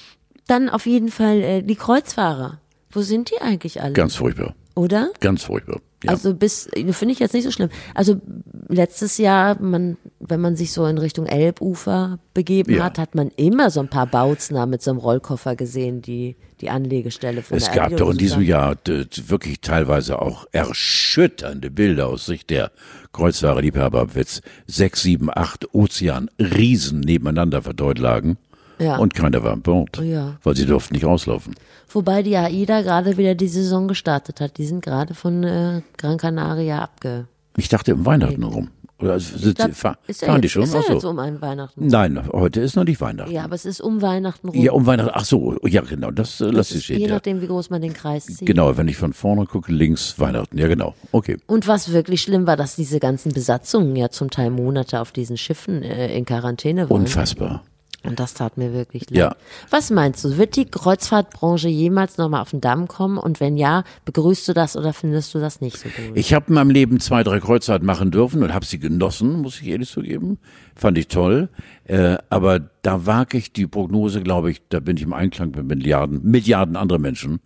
[0.47, 2.59] Dann auf jeden Fall äh, die Kreuzfahrer.
[2.89, 3.93] Wo sind die eigentlich alle?
[3.93, 4.55] Ganz furchtbar.
[4.75, 5.11] Oder?
[5.19, 5.79] Ganz furchtbar.
[6.03, 6.11] Ja.
[6.11, 7.69] Also bis, finde ich jetzt nicht so schlimm.
[7.95, 8.21] Also
[8.67, 12.83] letztes Jahr, man, wenn man sich so in Richtung Elbufer begeben Ja.
[12.83, 16.69] hat, hat man immer so ein paar Bautzner mit so einem Rollkoffer gesehen, die die
[16.69, 18.41] Anlegestelle von es der gab doch in diesem.
[18.43, 22.71] Jahr d- wirklich teilweise auch erschütternde Bilder aus Sicht der
[23.13, 24.41] Kreuzfahrer Liebhaber am Witz.
[24.67, 28.37] Sechs, sieben, acht Ozean Riesen nebeneinander verdeut lagen.
[28.79, 28.97] Ja.
[28.97, 30.37] Und keiner war an Bord, Ja.
[30.43, 31.55] weil sie durften nicht rauslaufen.
[31.89, 34.57] Wobei die AIDA gerade wieder die Saison gestartet hat.
[34.57, 37.27] Die sind gerade von äh, Gran Canaria abge.
[37.55, 38.69] Ich dachte im Weihnachten rum.
[38.99, 40.63] Oder sind glaub, fahren die jetzt, schon?
[40.63, 40.93] Ist ja Ach so.
[40.93, 41.81] jetzt um ein Weihnachten.
[41.81, 41.87] rum.
[41.89, 43.31] Nein, heute ist noch nicht Weihnachten.
[43.31, 44.59] Ja, aber es ist um Weihnachten rum.
[44.59, 45.11] Ja, um Weihnachten.
[45.13, 47.01] Ach so, ja genau, das äh, Das ich ist, stehen.
[47.01, 47.13] je Ja.
[47.13, 48.47] nachdem, wie groß man den Kreis zieht.
[48.47, 50.57] Genau, wenn ich von vorne gucke, links Weihnachten.
[50.57, 50.95] Ja, genau.
[51.11, 51.37] Okay.
[51.45, 55.37] Und was wirklich schlimm war, dass diese ganzen Besatzungen ja zum Teil Monate auf diesen
[55.37, 57.01] Schiffen äh, in Quarantäne waren.
[57.01, 57.63] Unfassbar.
[58.07, 59.17] Und das tat mir wirklich leid.
[59.17, 59.35] Ja.
[59.69, 63.17] Was meinst du, wird die Kreuzfahrtbranche jemals nochmal auf den Damm kommen?
[63.17, 66.15] Und wenn ja, begrüßt du das oder findest du das nicht so gut?
[66.15, 69.59] Ich habe in meinem Leben zwei, drei Kreuzfahrten machen dürfen und habe sie genossen, muss
[69.59, 70.39] ich ehrlich zugeben.
[70.73, 71.49] Fand ich toll.
[71.83, 75.65] Äh, aber da wage ich die Prognose, glaube ich, da bin ich im Einklang mit
[75.65, 77.41] Milliarden, Milliarden andere Menschen.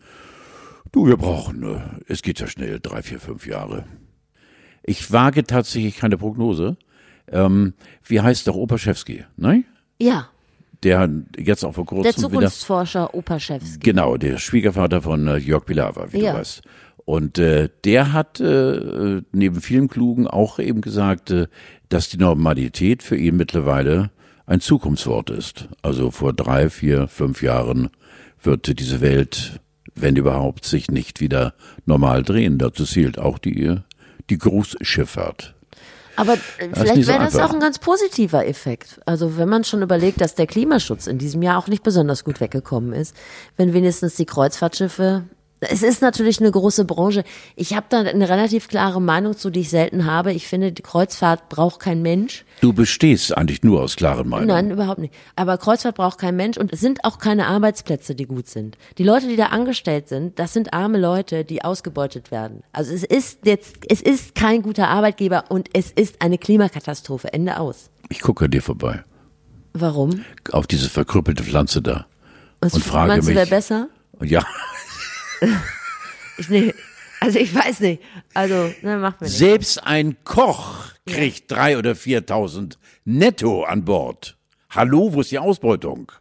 [0.91, 3.85] Du, wir brauchen, äh, es geht ja schnell, drei, vier, fünf Jahre.
[4.83, 6.77] Ich wage tatsächlich keine Prognose.
[7.27, 7.73] Ähm,
[8.05, 9.63] wie heißt doch Opaschewski, ne?
[10.01, 10.27] ja,
[10.83, 13.79] Der jetzt auch vor kurzem der wieder Zukunftsforscher Opaschewski.
[13.79, 16.33] Genau, der Schwiegervater von äh, Jörg Pilawa, wie Ja.
[16.33, 16.61] du weißt.
[17.05, 21.47] Und äh, der hat äh, neben vielen Klugen auch eben gesagt, äh,
[21.89, 24.11] dass die Normalität für ihn mittlerweile
[24.45, 25.67] ein Zukunftswort ist.
[25.81, 27.89] Also vor drei, vier, fünf Jahren
[28.41, 29.59] wird diese Welt,
[29.95, 31.53] wenn überhaupt, sich nicht wieder
[31.85, 32.57] normal drehen.
[32.57, 33.75] Dazu zählt auch die,
[34.29, 35.55] die Großschifffahrt.
[36.21, 38.99] Aber äh, vielleicht so wäre das auch ein ganz positiver Effekt.
[39.05, 42.39] Also wenn man schon überlegt, dass der Klimaschutz in diesem Jahr auch nicht besonders gut
[42.39, 43.15] weggekommen ist,
[43.57, 45.23] wenn wenigstens die Kreuzfahrtschiffe
[45.61, 47.23] es ist natürlich eine große Branche.
[47.55, 50.33] Ich habe da eine relativ klare Meinung zu, die ich selten habe.
[50.33, 52.45] Ich finde, die Kreuzfahrt braucht kein Mensch.
[52.61, 54.47] Du bestehst eigentlich nur aus klaren Meinungen.
[54.47, 55.13] Nein, überhaupt nicht.
[55.35, 58.77] Aber Kreuzfahrt braucht kein Mensch und es sind auch keine Arbeitsplätze, die gut sind.
[58.97, 62.63] Die Leute, die da angestellt sind, das sind arme Leute, die ausgebeutet werden.
[62.73, 67.31] Also es ist jetzt, es ist kein guter Arbeitgeber und es ist eine Klimakatastrophe.
[67.33, 67.91] Ende aus.
[68.09, 69.03] Ich gucke dir vorbei.
[69.73, 70.25] Warum?
[70.51, 72.07] Auf diese verkrüppelte Pflanze da.
[72.59, 73.87] Was Und frage meinst du, mich- wäre besser?
[74.23, 74.43] Ja.
[76.37, 76.73] Ich, nee,
[77.19, 78.01] also ich weiß nicht.
[78.33, 79.37] Also, ne, macht mir nicht.
[79.37, 84.37] Selbst ein Koch kriegt drei oder 4.000 netto an Bord.
[84.69, 86.11] Hallo, wo ist die Ausbeutung?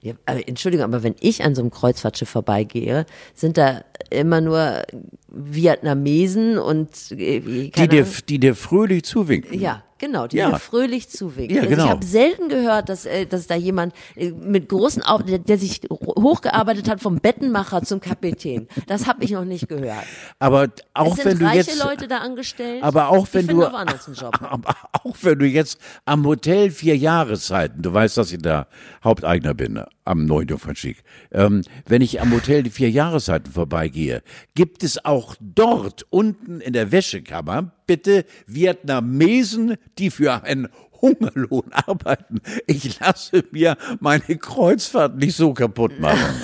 [0.00, 4.82] Ja, aber Entschuldigung, aber wenn ich an so einem Kreuzfahrtschiff vorbeigehe, sind da immer nur
[5.28, 9.58] Vietnamesen und äh, Die dir, die dir fröhlich zuwinken.
[9.58, 10.58] Ja, genau, die Ja.
[10.58, 11.56] fröhlich zuwinken.
[11.56, 11.84] Ja, Also genau.
[11.84, 15.58] Ich habe selten gehört, dass, äh, dass da jemand äh, mit großen Augen, der, der
[15.58, 18.68] sich hochgearbeitet hat vom Bettenmacher zum Kapitän.
[18.86, 20.04] Das habe ich noch nicht gehört.
[20.38, 22.82] Aber auch es wenn du jetzt, Leute da angestellt.
[22.82, 23.72] aber auch wenn du, auch
[24.40, 28.66] aber auch wenn du jetzt am Hotel vier Jahreszeiten, du weißt, dass ich da
[29.02, 34.22] Haupteigner bin, am neuen Jungfernstieg, ähm, wenn ich am Hotel die vier Jahreszeiten vorbeigehe,
[34.54, 40.68] gibt es auch dort unten in der Wäschekammer bitte Vietnamesen, die für einen
[41.00, 42.40] Hungerlohn arbeiten.
[42.66, 46.34] Ich lasse mir meine Kreuzfahrt nicht so kaputt machen.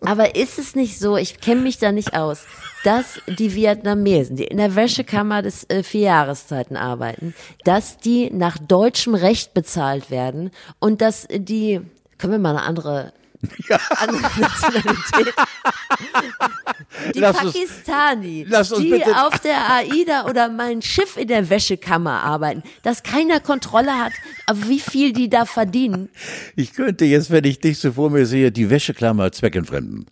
[0.00, 2.44] Aber ist es nicht so, ich kenne mich da nicht aus,
[2.84, 8.58] dass die Vietnamesen, die in der Wäschekammer des äh, vier Jahreszeiten arbeiten, dass die nach
[8.58, 11.80] deutschem Recht bezahlt werden und dass die,
[12.18, 13.12] können wir mal eine andere,
[13.96, 15.34] andere Nationalität,
[17.14, 21.48] die Lass uns- Pakistani, lass uns die auf der AIDA oder mein Schiff in der
[21.48, 24.12] Wäschekammer arbeiten, dass keiner Kontrolle hat,
[24.54, 26.08] wie viel die da verdienen.
[26.56, 30.06] Ich könnte jetzt, wenn ich dich so vor mir sehe, die Wäscheklammer zweckentfremden.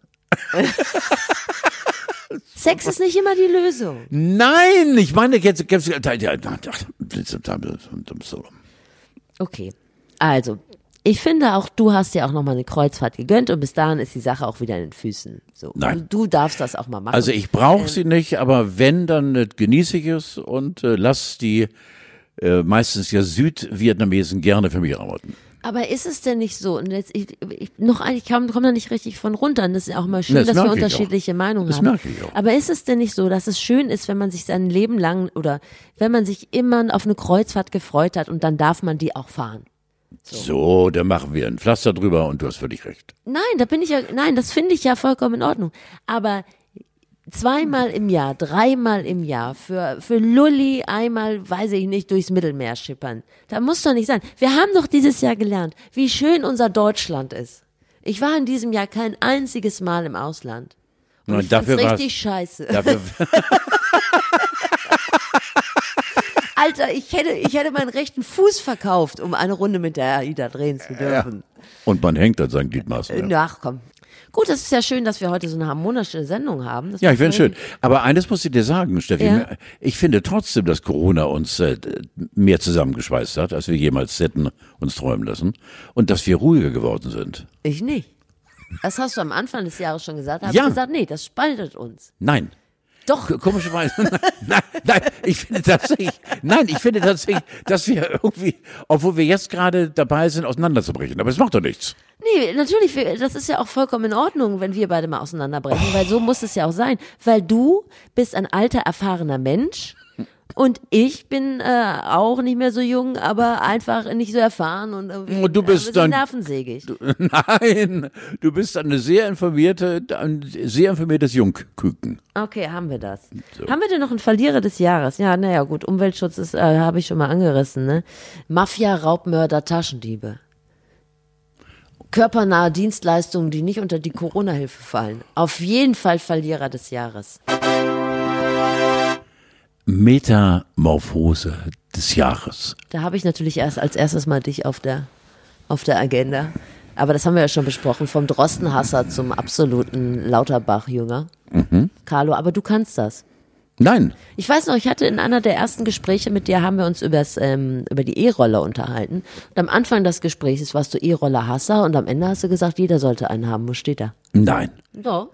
[2.55, 4.07] Sex ist nicht immer die Lösung.
[4.11, 5.89] Nein, ich meine jetzt, jetzt
[9.39, 9.73] Okay.
[10.19, 10.59] Also,
[11.09, 14.15] ich finde auch, du hast ja auch nochmal eine Kreuzfahrt gegönnt und bis dahin ist
[14.15, 15.41] die Sache auch wieder in den Füßen.
[15.55, 15.73] So.
[15.75, 15.91] Nein.
[15.91, 17.15] Also, du darfst das auch mal machen.
[17.15, 21.39] Also ich brauche sie nicht, aber wenn, dann äh, genieße ich es und äh, lass
[21.39, 21.69] die
[22.43, 25.35] äh, meistens ja Südvietnamesen gerne für mich arbeiten.
[25.63, 26.77] Aber ist es denn nicht so?
[26.77, 29.65] Und jetzt, ich, ich, noch ein, ich komme komm da nicht richtig von runter.
[29.65, 31.87] Und das ist auch mal schön, Das dass wir unterschiedliche Meinungen Das haben.
[31.87, 32.35] merke ich auch.
[32.35, 34.99] Aber ist es denn nicht so, dass es schön ist, wenn man sich sein Leben
[34.99, 35.61] lang oder
[35.97, 39.29] wenn man sich immer auf eine Kreuzfahrt gefreut hat und dann darf man die auch
[39.29, 39.65] fahren?
[40.23, 43.15] So, dann machen wir ein Pflaster drüber und du hast völlig recht.
[43.25, 45.73] Nein, da bin ich ja, nein, das finde ich ja vollkommen in Ordnung.
[46.07, 46.45] Aber
[47.31, 52.77] zweimal im Jahr, dreimal im Jahr für, für Lulli einmal, weiß ich nicht, durchs Mittelmeer
[52.77, 53.23] schippern.
[53.49, 54.21] Da muss doch nicht sein.
[54.39, 57.65] Wir haben doch dieses Jahr gelernt, wie schön unser Deutschland ist.
[58.03, 60.77] Ich war in diesem Jahr kein einziges Mal im Ausland.
[61.27, 62.67] Und Nein, ich dafür richtig scheiße.
[62.67, 63.01] Dafür,
[66.61, 70.49] Alter, ich hätte, ich hätte meinen rechten Fuß verkauft, um eine Runde mit der AIDA
[70.49, 71.43] drehen zu dürfen.
[71.85, 73.29] und man hängt an seinen Gliedmaßen.
[73.31, 73.45] Ja.
[73.51, 73.81] Ach komm.
[74.31, 76.93] Gut, das ist ja schön, dass wir heute so eine harmonische Sendung haben.
[76.93, 77.55] Das Ja, ich finde schön.
[77.81, 79.25] Aber eines muss ich dir sagen, Steffi.
[79.25, 79.49] Ja.
[79.81, 81.79] Ich finde trotzdem, dass Corona uns äh,
[82.35, 84.51] mehr zusammengeschweißt hat, als wir jemals hätten
[84.81, 85.55] uns träumen lassen.
[85.95, 87.47] Und dass wir ruhiger geworden sind.
[87.63, 88.11] Ich nicht.
[88.83, 90.43] Das hast du am Anfang des Jahres schon gesagt.
[90.43, 90.65] Da habe Ja.
[90.65, 92.13] ich gesagt, nee, das spaltet uns.
[92.19, 92.51] Nein.
[93.09, 93.39] Doch.
[93.41, 93.93] Komischerweise.
[94.47, 96.11] nein, nein, ich finde tatsächlich,
[96.43, 98.57] nein, ich finde tatsächlich, dass wir irgendwie,
[98.89, 101.21] obwohl wir jetzt gerade dabei sind, auseinanderzubrechen.
[101.21, 101.97] Aber es macht doch nichts.
[102.21, 106.07] Nee, natürlich, das ist ja auch vollkommen in Ordnung, wenn wir beide mal auseinanderbrechen, weil
[106.07, 106.99] so muss es ja auch sein.
[107.25, 107.85] Weil du
[108.15, 109.95] bist ein alter, erfahrener Mensch
[110.59, 115.11] und ich bin äh, auch nicht mehr so jung, aber einfach nicht so erfahren und
[115.11, 116.85] irgendwie du bist dann- nervensägig.
[117.19, 122.21] Nein, du bist eine sehr informierte, ein sehr informiertes Jungküken.
[122.35, 123.31] Okay, haben wir das.
[123.71, 125.19] Haben wir denn noch einen Verlierer des Jahres?
[125.19, 128.03] Ja, naja, gut, Umweltschutz ist, äh, habe ich schon mal angerissen, ne?
[128.49, 130.41] Mafia, Raubmörder, Taschendiebe.
[132.11, 135.21] Körpernahe Dienstleistungen, die nicht unter die Corona-Hilfe fallen.
[135.37, 137.39] Auf jeden Fall Verlierer des Jahres.
[139.89, 141.55] Metamorphose
[141.97, 142.77] des Jahres.
[142.91, 145.07] Da habe ich natürlich erst als erstes mal dich auf der,
[145.69, 146.53] auf der Agenda.
[146.95, 151.29] Aber das haben wir ja schon besprochen, vom Drostenhasser zum absoluten Lauterbach-Jünger.
[152.05, 153.25] Carlo, aber du kannst das.
[153.81, 156.85] Nein, Ich weiß noch, ich hatte in einer der ersten Gespräche mit dir, haben wir
[156.85, 159.23] uns übers, ähm, über die E-Roller unterhalten.
[159.51, 162.99] Und am Anfang des Gesprächs warst du E-Roller-Hasser und am Ende hast du gesagt, jeder
[162.99, 163.69] sollte einen haben.
[163.69, 164.15] Wo steht er?
[164.33, 164.71] nein.
[165.03, 165.31] So.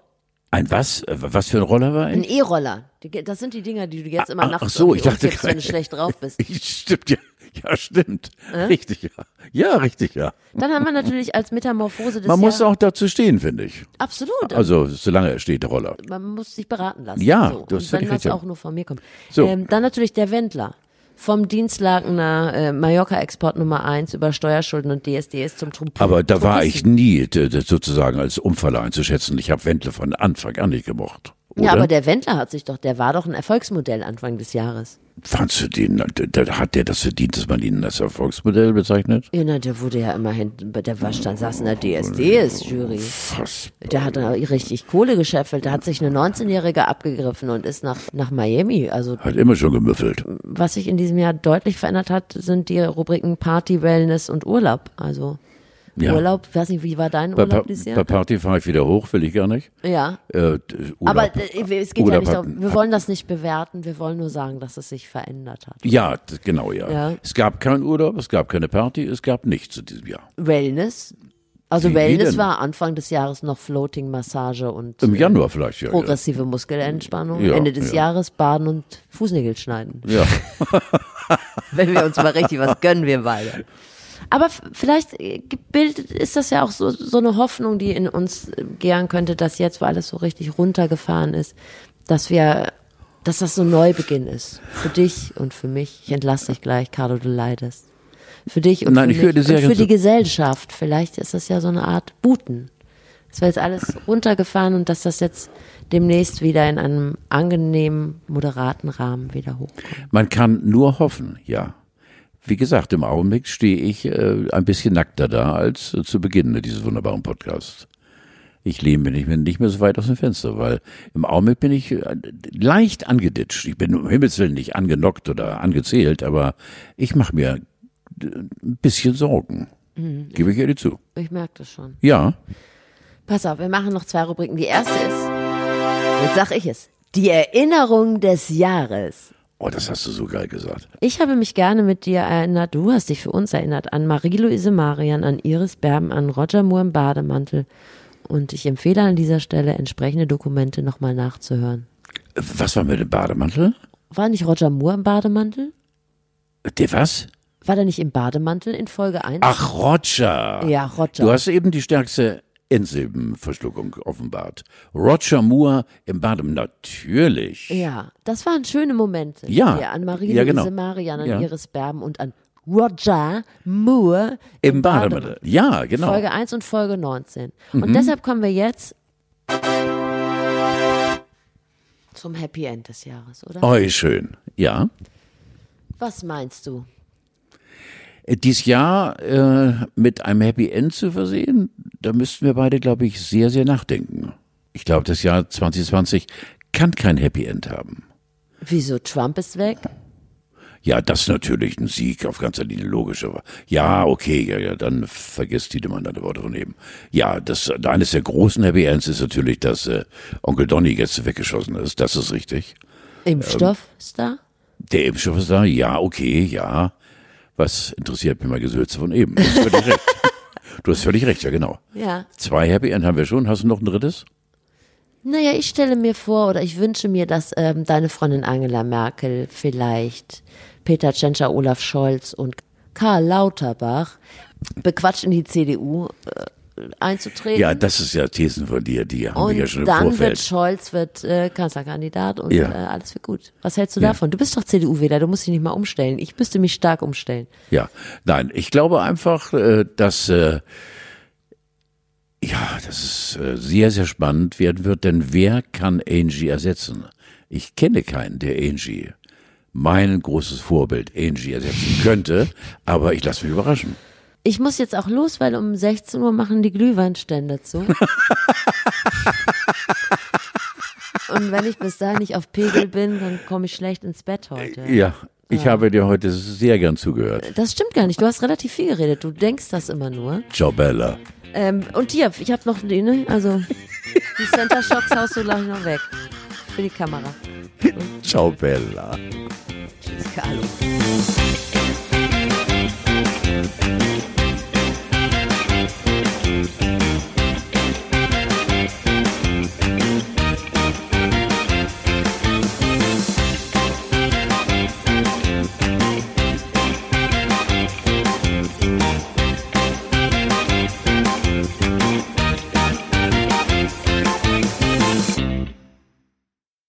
[0.51, 1.03] Ein was?
[1.03, 2.29] Äh, Was für ein Roller war Ein ich?
[2.31, 2.89] E-Roller.
[3.03, 5.25] Die- Das sind die Dinger, die du jetzt immer Ach- nachts ach so, ich dachte
[5.27, 6.41] umkippst, wenn du schlecht drauf bist.
[6.63, 7.17] Stimmt, ja.
[7.63, 8.31] Ja, stimmt.
[8.53, 9.09] Richtig, ja.
[9.53, 10.33] Ja, richtig, ja.
[10.53, 13.85] Dann haben wir natürlich als Metamorphose des Man muss Jahres- auch dazu stehen, finde ich.
[13.97, 14.51] Absolut.
[14.53, 15.95] Also, solange er steht, der Roller.
[16.09, 17.21] man muss sich beraten lassen.
[17.21, 17.65] Ja, so.
[17.65, 19.01] du hast Und wenn das auch nur von mir kommt.
[19.31, 19.47] So.
[19.47, 20.75] Ähm, dann natürlich der Wendler.
[21.17, 25.99] Vom Dienstlagener äh, Mallorca-Export Nummer 1 über Steuerschulden und DSDS zum Trump.
[26.01, 29.37] Aber da war ich nie d- sozusagen als Unfall einzuschätzen.
[29.37, 31.33] Ich habe Wendler von Anfang an nicht gemocht.
[31.55, 31.65] Oder?
[31.65, 34.99] Ja, aber der Wendler hat sich doch, der war doch ein Erfolgsmodell Anfang des Jahres.
[35.23, 39.29] Fandst du den, hat der das verdient, dass man ihn als Erfolgsmodell bezeichnet?
[39.33, 42.99] Ja, na, der wurde ja immerhin, der war stand, saß in der DSDS-Jury.
[43.91, 45.63] Der hat richtig Kohle gescheffelt.
[45.63, 48.89] Der hat sich eine 19-Jährige abgegriffen und ist nach, nach Miami.
[48.89, 50.25] Also, Hat immer schon gemüffelt.
[50.43, 54.91] was sich in diesem Jahr deutlich verändert hat, sind die Rubriken Party, Wellness und Urlaub.
[54.97, 55.37] Also,
[55.97, 56.13] Ja.
[56.13, 58.03] Urlaub, weiß nicht, wie war dein Bei, Urlaub Pa- dieses bei Jahr?
[58.03, 59.71] Party fahre ich wieder hoch, will ich gar nicht.
[59.83, 60.19] Ja.
[60.33, 60.59] Äh,
[61.05, 64.29] Aber äh, es geht ja nicht darum, wir wollen das nicht bewerten, wir wollen nur
[64.29, 65.77] sagen, dass es sich verändert hat.
[65.83, 66.89] Ja, genau, ja.
[66.91, 67.13] Ja.
[67.23, 70.29] Es gab keinen Urlaub, es gab keine Party, es gab nichts in diesem Jahr.
[70.37, 71.15] Wellness.
[71.67, 72.37] Also Wie- wie Wellness denn?
[72.37, 75.89] war Anfang des Jahres noch Floating Massage und Im äh, Januar vielleicht, ja.
[75.89, 77.43] progressive Muskelentspannung.
[77.43, 77.95] Ja, Ende des ja.
[78.07, 80.01] Jahres Baden und Fußnägel schneiden.
[80.05, 80.23] Ja.
[81.71, 83.65] Wenn wir uns mal richtig was gönnen, wir beide.
[84.29, 88.49] Aber vielleicht äh, gebildet ist das ja auch so, so eine Hoffnung, die in uns
[88.49, 91.55] äh, gären könnte, dass jetzt, wo alles so richtig runtergefahren ist,
[92.07, 92.71] dass wir,
[93.23, 94.61] dass das so ein Neubeginn ist.
[94.71, 96.01] Für dich und für mich.
[96.05, 97.85] Ich entlasse dich gleich, Carlo, du leidest.
[98.47, 100.71] Für dich und Nein, für ich mich und für die Gesellschaft.
[100.71, 102.69] Vielleicht ist das ja so eine Art Booten.
[103.31, 105.49] Es war jetzt alles runtergefahren und dass das jetzt
[105.91, 110.07] demnächst wieder in einem angenehmen, moderaten Rahmen wieder hochkommt.
[110.11, 111.73] Man kann nur hoffen, ja.
[112.45, 116.59] Wie gesagt, im Augenblick stehe ich äh, ein bisschen nackter da als äh, zu Beginn
[116.61, 117.87] dieses wunderbaren Podcasts.
[118.63, 120.79] Ich lehne mich nicht mehr, nicht mehr so weit aus dem Fenster, weil
[121.13, 122.15] im Augenblick bin ich äh,
[122.51, 123.65] leicht angeditscht.
[123.65, 126.55] Ich bin um Himmels Willen nicht angenockt oder angezählt, aber
[126.97, 127.59] ich mache mir
[128.21, 129.67] äh, ein bisschen Sorgen.
[129.95, 130.29] Mhm.
[130.29, 130.99] Gebe ich ehrlich zu.
[131.15, 131.97] Ich merke das schon.
[132.01, 132.35] Ja,
[133.27, 134.55] Pass auf, wir machen noch zwei Rubriken.
[134.55, 135.29] Die erste ist,
[136.23, 139.33] jetzt sag ich es, die Erinnerung des Jahres.
[139.59, 140.87] Oh, das hast du so geil gesagt.
[140.99, 144.71] Ich habe mich gerne mit dir erinnert, du hast dich für uns erinnert, an Marie-Louise
[144.71, 147.65] Marian, an Iris Berben, an Roger Moore im Bademantel.
[148.27, 151.87] Und ich empfehle an dieser Stelle, entsprechende Dokumente nochmal nachzuhören.
[152.35, 153.75] Was war mit dem Bademantel?
[154.09, 155.73] War nicht Roger Moore im Bademantel?
[156.77, 157.27] Der was?
[157.63, 159.39] War der nicht im Bademantel in Folge 1?
[159.41, 160.65] Ach, Roger.
[160.67, 161.23] Ja, Roger.
[161.23, 164.63] Du hast eben die stärkste Endsilbenverschluckung offenbart.
[164.93, 167.69] Roger Moore im Badem, natürlich.
[167.69, 169.49] Ja, das waren schöne Momente.
[169.49, 169.77] Ja.
[169.77, 170.69] Hier an Marie-Louise Ja, genau.
[170.71, 171.39] Marian, an Ja.
[171.41, 172.33] Iris Berben und an
[172.67, 175.37] Roger Moore Im Bademantel.
[175.43, 176.07] Ja, genau.
[176.07, 177.51] Folge 1 und Folge 19.
[177.73, 177.83] Mhm.
[177.83, 178.95] Und deshalb kommen wir jetzt
[182.13, 183.61] zum Happy End des Jahres, oder?
[183.61, 184.35] Oh, schön.
[184.55, 184.89] Ja.
[185.99, 186.85] Was meinst du?
[188.25, 191.69] Äh, Dies Jahr äh, mit einem Happy End zu versehen,
[192.01, 194.33] da müssten wir beide, glaube ich, sehr, sehr nachdenken.
[194.73, 196.27] Ich glaube, das Jahr 2020
[196.71, 198.03] kann kein Happy End haben.
[198.59, 199.77] Wieso Trump ist weg?
[200.81, 203.23] Ja, das ist natürlich ein Sieg auf ganzer Linie, logisch.
[203.23, 206.75] Aber ja, okay, ja, ja, dann vergisst Tiedemann deine Worte von eben.
[207.09, 210.03] Ja, das, eines der großen Happy Ends ist natürlich, dass äh,
[210.43, 211.99] Onkel Donny jetzt weggeschossen ist.
[211.99, 212.75] Das ist richtig.
[213.23, 214.37] Impfstoff ähm, ist da?
[214.77, 216.93] Der Impfstoff ist da, ja, okay, ja.
[217.57, 219.35] Was interessiert mich mal Gesülze von eben?
[219.35, 219.99] Du hast völlig recht.
[220.83, 221.79] Du hast völlig recht, ja, genau.
[221.93, 222.25] Ja.
[222.35, 223.47] Zwei Happy End haben wir schon.
[223.47, 224.25] Hast du noch ein drittes?
[225.23, 229.47] Naja, ich stelle mir vor oder ich wünsche mir, dass ähm, deine Freundin Angela Merkel
[229.49, 230.43] vielleicht
[230.83, 232.55] Peter Tschentscher, Olaf Scholz und
[232.93, 234.19] Karl Lauterbach
[234.83, 236.45] bequatscht in die CDU äh,
[236.99, 237.59] einzutreten.
[237.59, 240.29] Ja, das ist ja Thesen von dir, die haben wir ja schon im dann Vorfeld.
[240.31, 242.69] wird Scholz wird äh, Kanzlerkandidat und Ja.
[242.69, 243.53] äh, alles wird gut.
[243.61, 244.09] Was hältst du Ja.
[244.09, 244.29] davon?
[244.31, 246.19] Du bist doch CDU-Wähler, du musst dich nicht mal umstellen.
[246.19, 247.47] Ich müsste mich stark umstellen.
[247.71, 247.89] Ja,
[248.25, 250.59] nein, ich glaube einfach, äh, dass äh,
[252.43, 257.05] ja, das ist äh, sehr, sehr spannend werden wird, denn wer kann Angie ersetzen?
[257.49, 259.11] Ich kenne keinen, der Angie,
[259.73, 262.47] mein großes Vorbild, Angie ersetzen könnte,
[262.85, 263.95] aber ich lasse mich überraschen.
[264.47, 267.79] Ich muss jetzt auch los, weil um 16 Uhr machen die Glühweinstände zu.
[271.29, 274.51] Und wenn ich bis dahin nicht auf Pegel bin, dann komme ich schlecht ins Bett
[274.51, 274.83] heute.
[274.85, 275.15] Ja,
[275.49, 277.53] ich habe dir heute sehr gern zugehört.
[277.55, 278.21] Das stimmt gar nicht.
[278.21, 279.23] Du hast relativ viel geredet.
[279.23, 280.43] Du denkst das immer nur.
[280.53, 281.17] Ciao, Bella.
[281.55, 283.25] Ähm, und hier, ich habe noch die, ne?
[283.27, 283.63] Also,
[284.39, 286.01] die Center Shocks haust du gleich noch weg.
[286.75, 287.33] Für die Kamera.
[288.21, 289.17] Ciao, Bella.
[289.99, 290.61] Tschüss, Carlo.